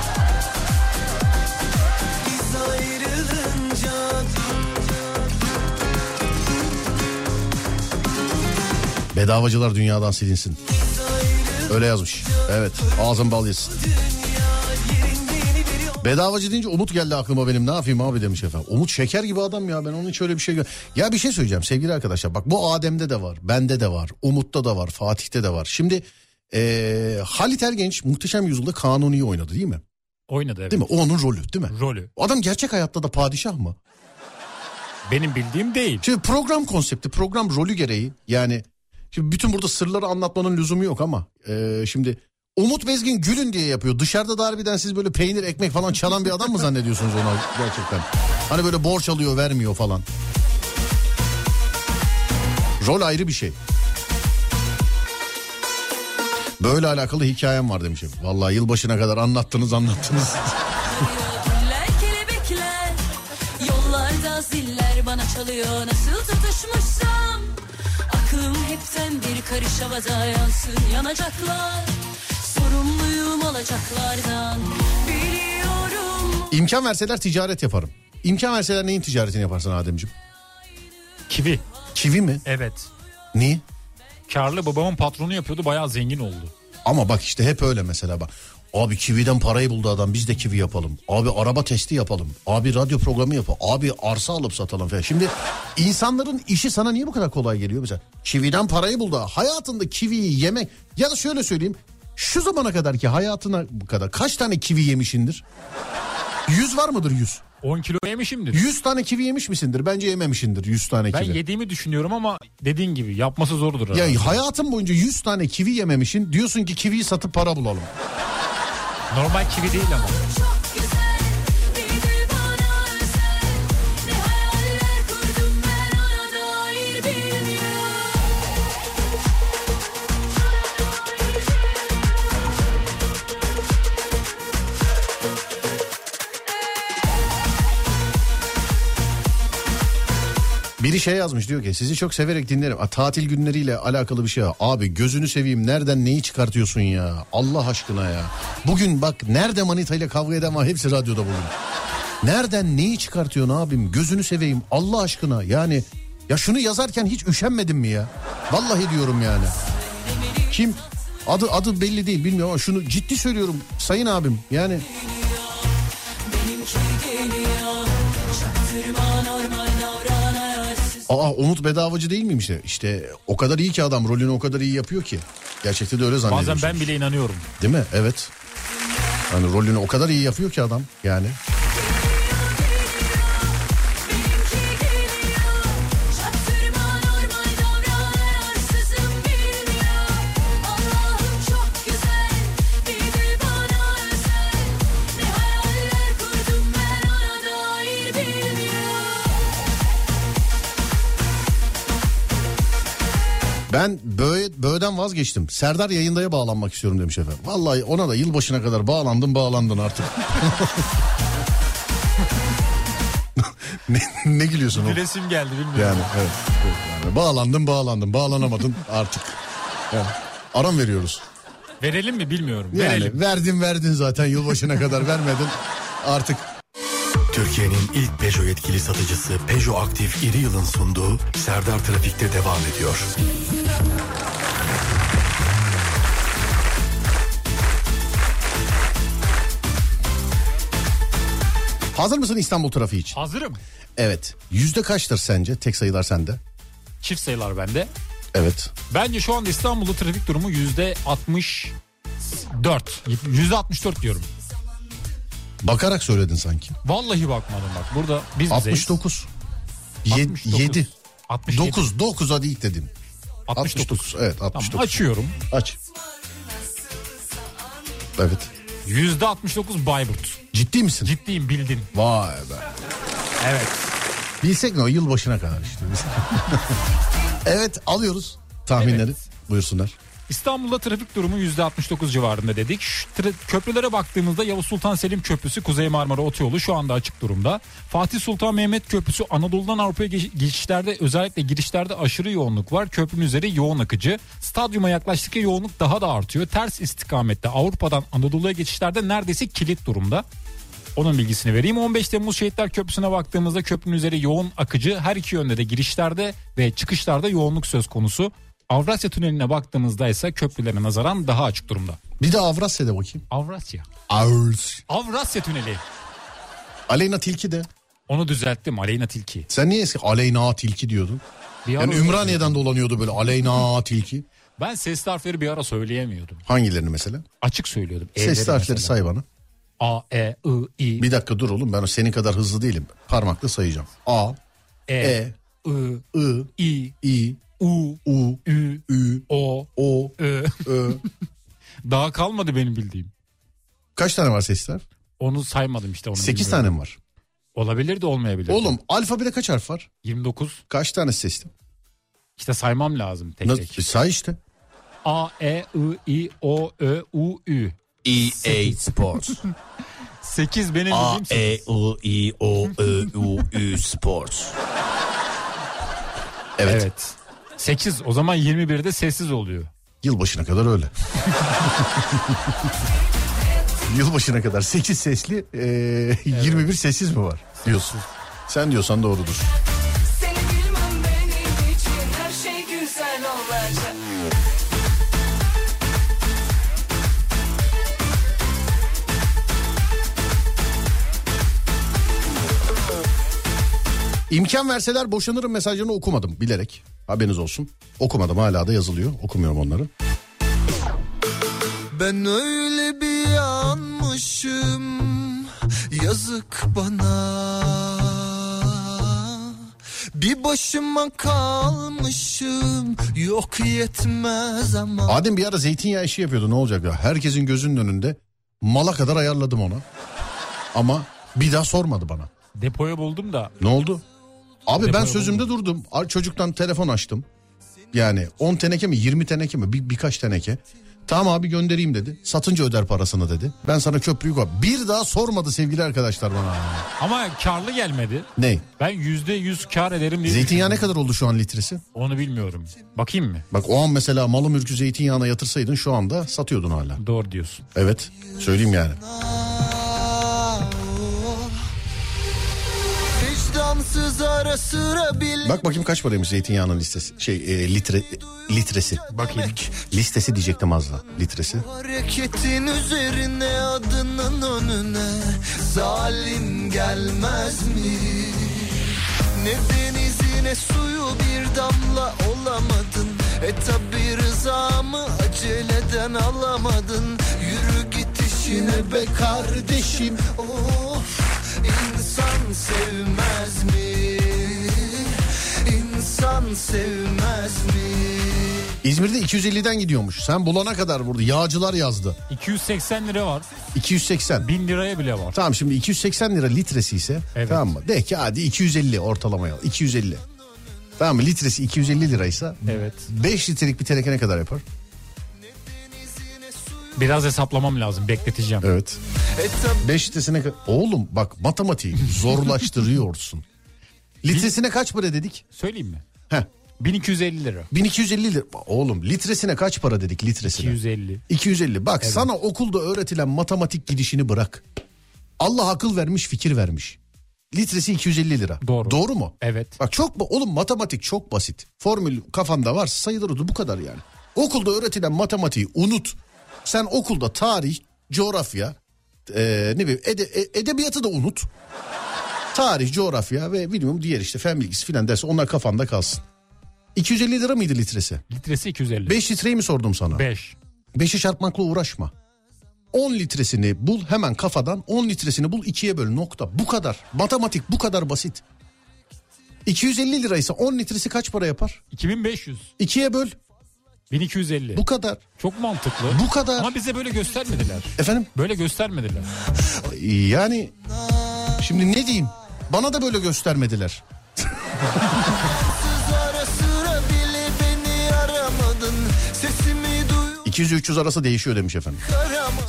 [9.21, 10.57] Bedavacılar dünyadan silinsin.
[11.75, 12.23] Öyle yazmış.
[12.51, 13.75] Evet ağzın bal yesin.
[16.05, 18.67] Bedavacı deyince Umut geldi aklıma benim ne yapayım abi demiş efendim.
[18.71, 20.65] Umut şeker gibi adam ya ben onun hiç öyle bir şey gö-
[20.97, 24.65] Ya bir şey söyleyeceğim sevgili arkadaşlar bak bu Adem'de de var bende de var Umut'ta
[24.65, 25.65] da var Fatih'te de var.
[25.71, 26.03] Şimdi
[26.53, 29.81] eee Halit Ergenç muhteşem yüzyılda Kanuni'yi oynadı değil mi?
[30.29, 30.71] Oynadı evet.
[30.71, 30.87] Değil mi?
[30.91, 31.81] O onun rolü değil mi?
[31.81, 32.11] Rolü.
[32.17, 33.77] Adam gerçek hayatta da padişah mı?
[35.11, 35.99] Benim bildiğim değil.
[36.03, 38.63] Şimdi program konsepti, program rolü gereği yani
[39.11, 42.19] şimdi bütün burada sırları anlatmanın lüzumu yok ama e, şimdi
[42.57, 43.99] Umut Bezgin gülün diye yapıyor.
[43.99, 48.01] Dışarıda da harbiden siz böyle peynir ekmek falan çalan bir adam mı zannediyorsunuz ona gerçekten?
[48.49, 50.03] Hani böyle borç alıyor vermiyor falan.
[52.87, 53.53] Rol ayrı bir şey.
[56.61, 58.11] Böyle alakalı hikayem var demişim.
[58.23, 60.35] Vallahi yılbaşına kadar anlattınız anlattınız.
[64.51, 67.20] Ziller bana çalıyor Nasıl tutuşmuşsam Aklım
[68.81, 71.85] hepten bir karış havada yansın Yanacaklar
[72.45, 74.59] Sorumluyum olacaklardan
[75.09, 77.91] Biliyorum İmkan verseler ticaret yaparım.
[78.25, 80.15] İmkan verseler neyin ticaretini yaparsın Ademciğim?
[81.29, 81.61] Kivi.
[81.95, 82.41] Kivi mi?
[82.47, 82.87] Evet.
[83.35, 83.61] Niye?
[84.33, 86.55] Karlı babamın patronu yapıyordu bayağı zengin oldu.
[86.85, 88.31] Ama bak işte hep öyle mesela bak.
[88.75, 90.99] Abi kividen parayı buldu adam biz de kivi yapalım.
[91.09, 92.31] Abi araba testi yapalım.
[92.47, 93.59] Abi radyo programı yapalım.
[93.63, 95.03] Abi arsa alıp satalım falan.
[95.03, 95.29] Şimdi
[95.77, 98.01] insanların işi sana niye bu kadar kolay geliyor mesela?
[98.25, 99.17] Kividen parayı buldu.
[99.31, 101.75] Hayatında kiviyi yemek ya da şöyle söyleyeyim.
[102.17, 105.45] Şu zamana kadar ki hayatına bu kadar kaç tane kivi yemişindir?
[106.49, 107.39] Yüz var mıdır yüz?
[107.63, 108.55] 10 kilo yemişimdir.
[108.55, 109.87] Yüz tane kivi yemiş misindir?
[109.87, 111.37] Bence yememişindir yüz tane Ben kivi.
[111.37, 113.89] yediğimi düşünüyorum ama dediğin gibi yapması zordur.
[113.89, 114.13] herhalde.
[114.13, 117.83] Ya hayatın boyunca 100 tane kivi yememişin diyorsun ki kiviyi satıp para bulalım.
[119.17, 120.05] Normal kivi değil ama.
[140.83, 142.77] Biri şey yazmış diyor ki sizi çok severek dinlerim.
[142.81, 144.45] A, tatil günleriyle alakalı bir şey.
[144.61, 147.27] Abi gözünü seveyim nereden neyi çıkartıyorsun ya?
[147.33, 148.23] Allah aşkına ya.
[148.67, 151.35] Bugün bak nerede manitayla kavga eden var hepsi radyoda bugün.
[152.23, 153.93] Nereden neyi çıkartıyorsun abim?
[153.93, 155.43] Gözünü seveyim Allah aşkına.
[155.43, 155.85] Yani
[156.29, 158.09] ya şunu yazarken hiç üşenmedin mi ya?
[158.53, 159.45] Vallahi diyorum yani.
[160.53, 160.75] Kim?
[161.27, 164.39] Adı adı belli değil bilmiyorum ama şunu ciddi söylüyorum sayın abim.
[164.51, 164.79] Yani
[171.11, 172.51] Aa Umut Bedavacı değil miymiş?
[172.51, 172.57] ya?
[172.65, 175.19] İşte o kadar iyi ki adam rolünü o kadar iyi yapıyor ki.
[175.63, 176.55] Gerçekte de öyle zannediyorsun.
[176.55, 177.35] Bazen ben bile inanıyorum.
[177.63, 177.85] Değil mi?
[177.93, 178.29] Evet.
[179.33, 181.27] Hani rolünü o kadar iyi yapıyor ki adam yani.
[203.73, 205.49] Ben Böğe, Böğe'den vazgeçtim.
[205.49, 207.41] Serdar yayındaya bağlanmak istiyorum demiş efendim.
[207.45, 210.05] Vallahi ona da yılbaşına kadar bağlandın bağlandın artık.
[213.89, 214.95] ne, ne gülüyorsun oğlum?
[214.95, 215.81] Gülesim geldi bilmiyorum.
[215.81, 216.31] Yani evet.
[217.05, 219.23] yani bağlandın bağlandın bağlanamadın artık.
[219.93, 220.07] Yani,
[220.55, 221.21] aram veriyoruz.
[221.83, 222.71] Verelim mi bilmiyorum.
[222.75, 223.21] Yani Verelim.
[223.21, 225.47] verdin verdin zaten yılbaşına kadar vermedin.
[226.07, 226.37] Artık
[227.33, 232.99] Türkiye'nin ilk Peugeot yetkili satıcısı Peugeot Aktif İri Yıl'ın sunduğu Serdar Trafik'te devam ediyor.
[241.97, 243.15] hazır mısın İstanbul trafiği için?
[243.15, 243.53] Hazırım.
[243.97, 244.35] Evet.
[244.51, 245.57] Yüzde kaçtır sence?
[245.57, 246.37] Tek sayılar sende.
[247.03, 247.89] Çift sayılar bende.
[248.35, 248.71] Evet.
[248.95, 253.03] Bence şu anda İstanbul'da trafik durumu yüzde 64.
[253.27, 254.23] Yüzde 64 diyorum.
[255.63, 256.71] Bakarak söyledin sanki.
[256.85, 257.95] Vallahi bakmadım bak.
[257.95, 258.81] Burada biz bizeyiz.
[258.91, 259.27] 69.
[260.13, 260.61] 69.
[260.61, 260.89] 7.
[261.29, 261.69] 67.
[261.69, 261.99] 9.
[261.99, 262.91] 9 hadi ilk dedim.
[263.49, 263.81] 69.
[263.81, 264.17] 69.
[264.21, 264.71] Evet 69.
[264.71, 265.27] Tamam, açıyorum.
[265.53, 265.77] Aç.
[268.19, 268.39] Evet.
[268.87, 270.39] Yüzde 69 Bayburt.
[270.53, 271.07] Ciddi misin?
[271.07, 271.81] Ciddiyim bildin.
[271.95, 272.55] Vay be.
[273.47, 273.69] Evet.
[274.43, 275.85] Bilsek ne o yılbaşına kadar işte.
[277.47, 279.03] evet alıyoruz tahminleri.
[279.03, 279.17] Evet.
[279.51, 279.91] Buyursunlar.
[280.31, 282.81] İstanbul'da trafik durumu %69 civarında dedik.
[283.49, 287.61] Köprülere baktığımızda Yavuz Sultan Selim Köprüsü Kuzey Marmara Otoyolu şu anda açık durumda.
[287.89, 292.89] Fatih Sultan Mehmet Köprüsü Anadolu'dan Avrupa'ya geç- geçişlerde özellikle girişlerde aşırı yoğunluk var.
[292.89, 294.19] Köprünün üzeri yoğun akıcı.
[294.41, 296.47] Stadyuma yaklaştıkça yoğunluk daha da artıyor.
[296.47, 300.25] Ters istikamette Avrupa'dan Anadolu'ya geçişlerde neredeyse kilit durumda.
[300.97, 301.79] Onun bilgisini vereyim.
[301.79, 304.99] 15 Temmuz Şehitler Köprüsü'ne baktığımızda köprünün üzeri yoğun akıcı.
[304.99, 308.33] Her iki yönde de girişlerde ve çıkışlarda yoğunluk söz konusu.
[308.71, 311.93] Avrasya Tüneli'ne baktığımızda ise köprülere nazaran daha açık durumda.
[312.23, 313.27] Bir de Avrasya'da bakayım.
[313.31, 313.83] Avrasya.
[314.09, 314.81] Avrs.
[314.89, 315.75] Avrasya Tüneli.
[316.89, 317.63] Aleyna Tilki de.
[318.09, 319.45] Onu düzelttim Aleyna Tilki.
[319.49, 321.21] Sen niye eski Aleyna Tilki diyordun?
[321.67, 324.25] Bir Yani Ümraniye'den dolanıyordu böyle Aleyna Tilki.
[324.61, 326.39] Ben sesli harfleri bir ara söyleyemiyordum.
[326.45, 327.23] Hangilerini mesela?
[327.43, 328.09] Açık söylüyordum.
[328.17, 328.95] Sesli E'leri harfleri mesela.
[328.97, 329.23] say bana.
[329.81, 332.87] A, E, I, I, Bir dakika dur oğlum ben senin kadar hızlı değilim.
[333.09, 333.87] Parmakla sayacağım.
[334.07, 334.33] A,
[334.89, 335.33] E, E,
[335.67, 335.71] I,
[336.15, 340.45] I, I, I, U, U, Ü, Ü, O, O, Ö.
[340.67, 340.93] Ö.
[341.91, 343.13] Daha kalmadı benim bildiğim.
[343.95, 344.81] Kaç tane var sesler?
[345.19, 346.11] Onu saymadım işte.
[346.11, 346.51] Onu 8 bilmiyorum.
[346.65, 346.99] tane mi var?
[347.55, 348.53] Olabilir de olmayabilir.
[348.53, 349.91] Oğlum alfabede kaç harf var?
[350.05, 350.65] 29.
[350.69, 351.51] Kaç tane sesli?
[352.37, 353.63] İşte saymam lazım tek Nasıl?
[353.67, 353.85] tek.
[353.85, 354.37] Say işte.
[355.05, 355.65] A, E,
[356.07, 357.71] I, I, O, Ö, U, Ü.
[358.07, 359.31] EA Sports.
[360.23, 364.47] 8 benim A bildiğim E U I O Ö U Ü Sports.
[366.59, 366.83] Evet.
[366.83, 367.15] Evet.
[367.61, 369.65] 8 o zaman 21'de sessiz oluyor.
[370.03, 370.87] Yılbaşına kadar öyle.
[373.97, 375.59] Yılbaşına kadar 8 sesli, e,
[376.25, 378.01] 21 sessiz mi var diyorsun.
[378.49, 379.41] Sen diyorsan doğrudur.
[394.31, 396.83] İmkan verseler boşanırım mesajını okumadım bilerek.
[397.07, 397.69] Haberiniz olsun.
[397.99, 399.13] Okumadım hala da yazılıyor.
[399.23, 399.87] Okumuyorum onları.
[402.01, 405.01] Ben öyle bir yanmışım
[406.05, 407.61] yazık bana
[410.15, 416.93] Bir başıma kalmışım yok yetmez ama Adem bir ara zeytinyağı işi yapıyordu ne olacak ya?
[416.93, 418.17] Herkesin gözünün önünde
[418.61, 419.75] mala kadar ayarladım ona.
[420.75, 421.03] Ama
[421.37, 422.29] bir daha sormadı bana.
[422.55, 424.01] Depoya buldum da Ne oldu?
[424.67, 425.83] Abi ben sözümde durdum.
[426.09, 427.25] Çocuktan telefon açtım.
[427.95, 430.59] Yani 10 teneke mi 20 teneke mi bir, birkaç teneke.
[431.07, 432.21] Tamam abi göndereyim dedi.
[432.23, 433.53] Satınca öder parasını dedi.
[433.69, 434.47] Ben sana köprüyü koy.
[434.63, 436.57] Bir daha sormadı sevgili arkadaşlar bana.
[437.01, 438.25] ama karlı gelmedi.
[438.39, 438.59] Ne?
[438.81, 441.81] Ben %100 kar ederim diye Zeytinyağı ne kadar oldu şu an litresi?
[441.95, 442.65] Onu bilmiyorum.
[442.99, 443.39] Bakayım mı?
[443.53, 447.07] Bak o an mesela malı mülkü zeytinyağına yatırsaydın şu anda satıyordun hala.
[447.07, 447.65] Doğru diyorsun.
[447.77, 448.93] Evet söyleyeyim yani.
[453.81, 457.15] Vicdansız ara sıra bile Bak bakayım kaç paraymış zeytinyağının listesi.
[457.19, 458.03] Şey e, litre
[458.51, 458.97] litresi.
[459.13, 459.51] Bakayım.
[459.95, 461.59] Listesi diyecektim az da litresi.
[461.59, 465.09] Hareketin üzerine adının önüne
[465.75, 467.99] zalim gelmez mi?
[469.45, 473.09] Ne denizi ne suyu bir damla olamadın
[473.43, 481.21] E tabi rızamı aceleden alamadın Yürü git işine be kardeşim Of
[482.11, 484.19] insan sevmez mi?
[485.77, 487.91] İnsan sevmez mi?
[488.85, 490.21] İzmir'de 250'den gidiyormuş.
[490.23, 492.17] Sen bulana kadar burada yağcılar yazdı.
[492.31, 493.43] 280 lira var.
[493.77, 494.49] 280.
[494.49, 495.33] 1000 liraya bile var.
[495.33, 497.49] Tamam şimdi 280 lira litresi ise Evet.
[497.49, 497.89] tamam mı?
[497.89, 500.17] De ki hadi 250 ortalamaya 250.
[500.99, 501.23] Tamam mı?
[501.23, 502.95] Litresi 250 liraysa Evet.
[503.11, 504.59] 5 litrelik bir teneke ne kadar yapar?
[506.97, 508.09] Biraz hesaplamam lazım.
[508.09, 508.63] Bekleteceğim.
[508.67, 508.97] Evet.
[509.39, 513.45] E tabi 5 litresine ka- Oğlum bak matematiği zorlaştırıyorsun.
[514.25, 515.45] Litresine kaç para dedik?
[515.51, 516.03] Söyleyeyim mi?
[516.29, 516.43] Heh.
[516.81, 517.63] 1250 lira.
[517.73, 518.45] 1250 lira.
[518.67, 520.71] Oğlum litresine kaç para dedik litresine?
[520.71, 521.21] 250.
[521.29, 521.87] 250.
[521.87, 524.65] Bak sana okulda öğretilen matematik gidişini bırak.
[525.39, 526.99] Allah akıl vermiş, fikir vermiş.
[527.57, 528.61] Litresi 250 lira.
[528.67, 528.91] Doğru.
[528.91, 529.35] Doğru mu?
[529.41, 529.81] Evet.
[529.81, 531.67] Bak çok ba- oğlum matematik çok basit.
[531.79, 533.99] Formül kafanda varsa sayılır bu kadar yani.
[534.35, 536.15] Okulda öğretilen matematiği unut.
[536.65, 537.79] Sen okulda tarih,
[538.13, 538.75] coğrafya,
[539.35, 541.43] eee, ne bileyim ede- e- edebiyatı da unut.
[542.55, 546.23] Tarih, coğrafya ve bilmiyorum diğer işte fen bilgisi filan derse onlar kafanda kalsın.
[546.97, 548.21] 250 lira mıydı litresi?
[548.33, 549.11] Litresi 250.
[549.11, 550.19] 5 litreyi mi sordum sana?
[550.19, 550.55] 5.
[550.99, 552.13] 5'i çarpmakla uğraşma.
[552.93, 556.59] 10 litresini bul hemen kafadan 10 litresini bul ikiye böl nokta.
[556.59, 556.97] Bu kadar.
[557.13, 558.43] Matematik bu kadar basit.
[559.67, 561.83] 250 liraysa 10 litresi kaç para yapar?
[561.93, 562.59] 2500.
[562.79, 563.29] İkiye böl.
[564.13, 564.77] 1250.
[564.77, 565.19] Bu kadar.
[565.39, 566.07] Çok mantıklı.
[566.25, 566.59] Bu kadar.
[566.59, 567.77] Ama bize böyle göstermediler.
[567.99, 568.27] Efendim?
[568.37, 569.23] Böyle göstermediler.
[570.29, 570.71] Yani
[571.63, 572.27] şimdi ne diyeyim?
[572.73, 574.03] Bana da böyle göstermediler.
[576.13, 578.95] Ara sıra bile beni aramadın
[579.33, 582.01] Sesimi duy 200-300 arası değişiyor demiş efendim.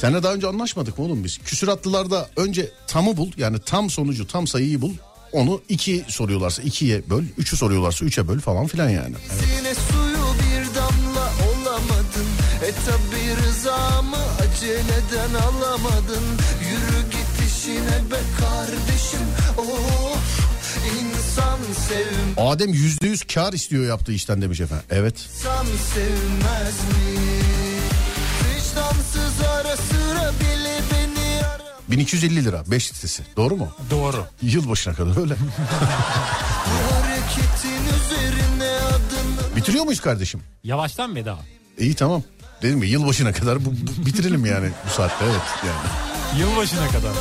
[0.01, 1.37] Seninle daha önce anlaşmadık mı oğlum biz?
[1.37, 4.93] Küsuratlılarda önce tamı bul yani tam sonucu tam sayıyı bul.
[5.31, 9.15] Onu iki soruyorlarsa ikiye böl, üçü soruyorlarsa üçe böl falan filan yani.
[9.57, 9.73] Yine
[12.61, 16.23] E tabi rızamı aceleden alamadın
[16.69, 19.19] Yürü git işine be kardeşim
[19.57, 20.17] Oh
[21.01, 24.85] insan sevmez Adem yüzde yüz kar istiyor yaptığı işten demiş efendim.
[24.89, 25.15] Evet.
[25.19, 27.19] İnsan sevmez mi?
[28.49, 33.69] Vicdansız ara sıra bile beni ara 1250 lira 5 litresi doğru mu?
[33.91, 34.25] Doğru.
[34.41, 35.35] Yılbaşına kadar öyle.
[36.65, 40.41] Bu hareketin üzerine adını Bitiriyor muyuz kardeşim?
[40.63, 41.37] Yavaştan veda.
[41.77, 42.23] İyi tamam.
[42.61, 46.41] Dedim ya yılbaşına kadar bu, bu- bitirelim yani bu saatte evet yani.
[46.41, 47.11] Yılbaşına kadar.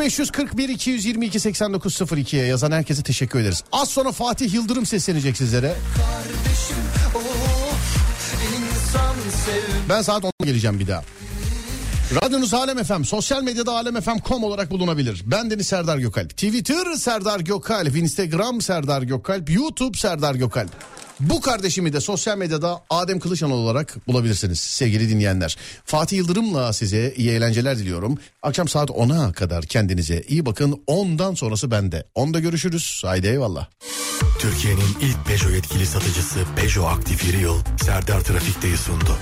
[0.00, 3.64] 0541 222 8902'ye yazan herkese teşekkür ederiz.
[3.72, 5.74] Az sonra Fatih Yıldırım seslenecek sizlere.
[9.88, 11.02] Ben saat 10'da geleceğim bir daha.
[12.22, 15.22] Radyonuz Alem FM, sosyal medyada alemfm.com olarak bulunabilir.
[15.26, 16.30] Ben Deniz Serdar Gökalp.
[16.30, 20.70] Twitter Serdar Gökalp, Instagram Serdar Gökalp, YouTube Serdar Gökalp.
[21.20, 25.56] Bu kardeşimi de sosyal medyada Adem Kılıçan olarak bulabilirsiniz sevgili dinleyenler.
[25.84, 28.18] Fatih Yıldırım'la size iyi eğlenceler diliyorum.
[28.42, 30.82] Akşam saat 10'a kadar kendinize iyi bakın.
[30.88, 32.04] 10'dan sonrası bende.
[32.16, 33.02] 10'da görüşürüz.
[33.04, 33.68] Haydi eyvallah.
[34.38, 39.18] Türkiye'nin ilk Peugeot yetkili satıcısı Peugeot Aktif Yeri Yıl Serdar Trafik'teyi sundu.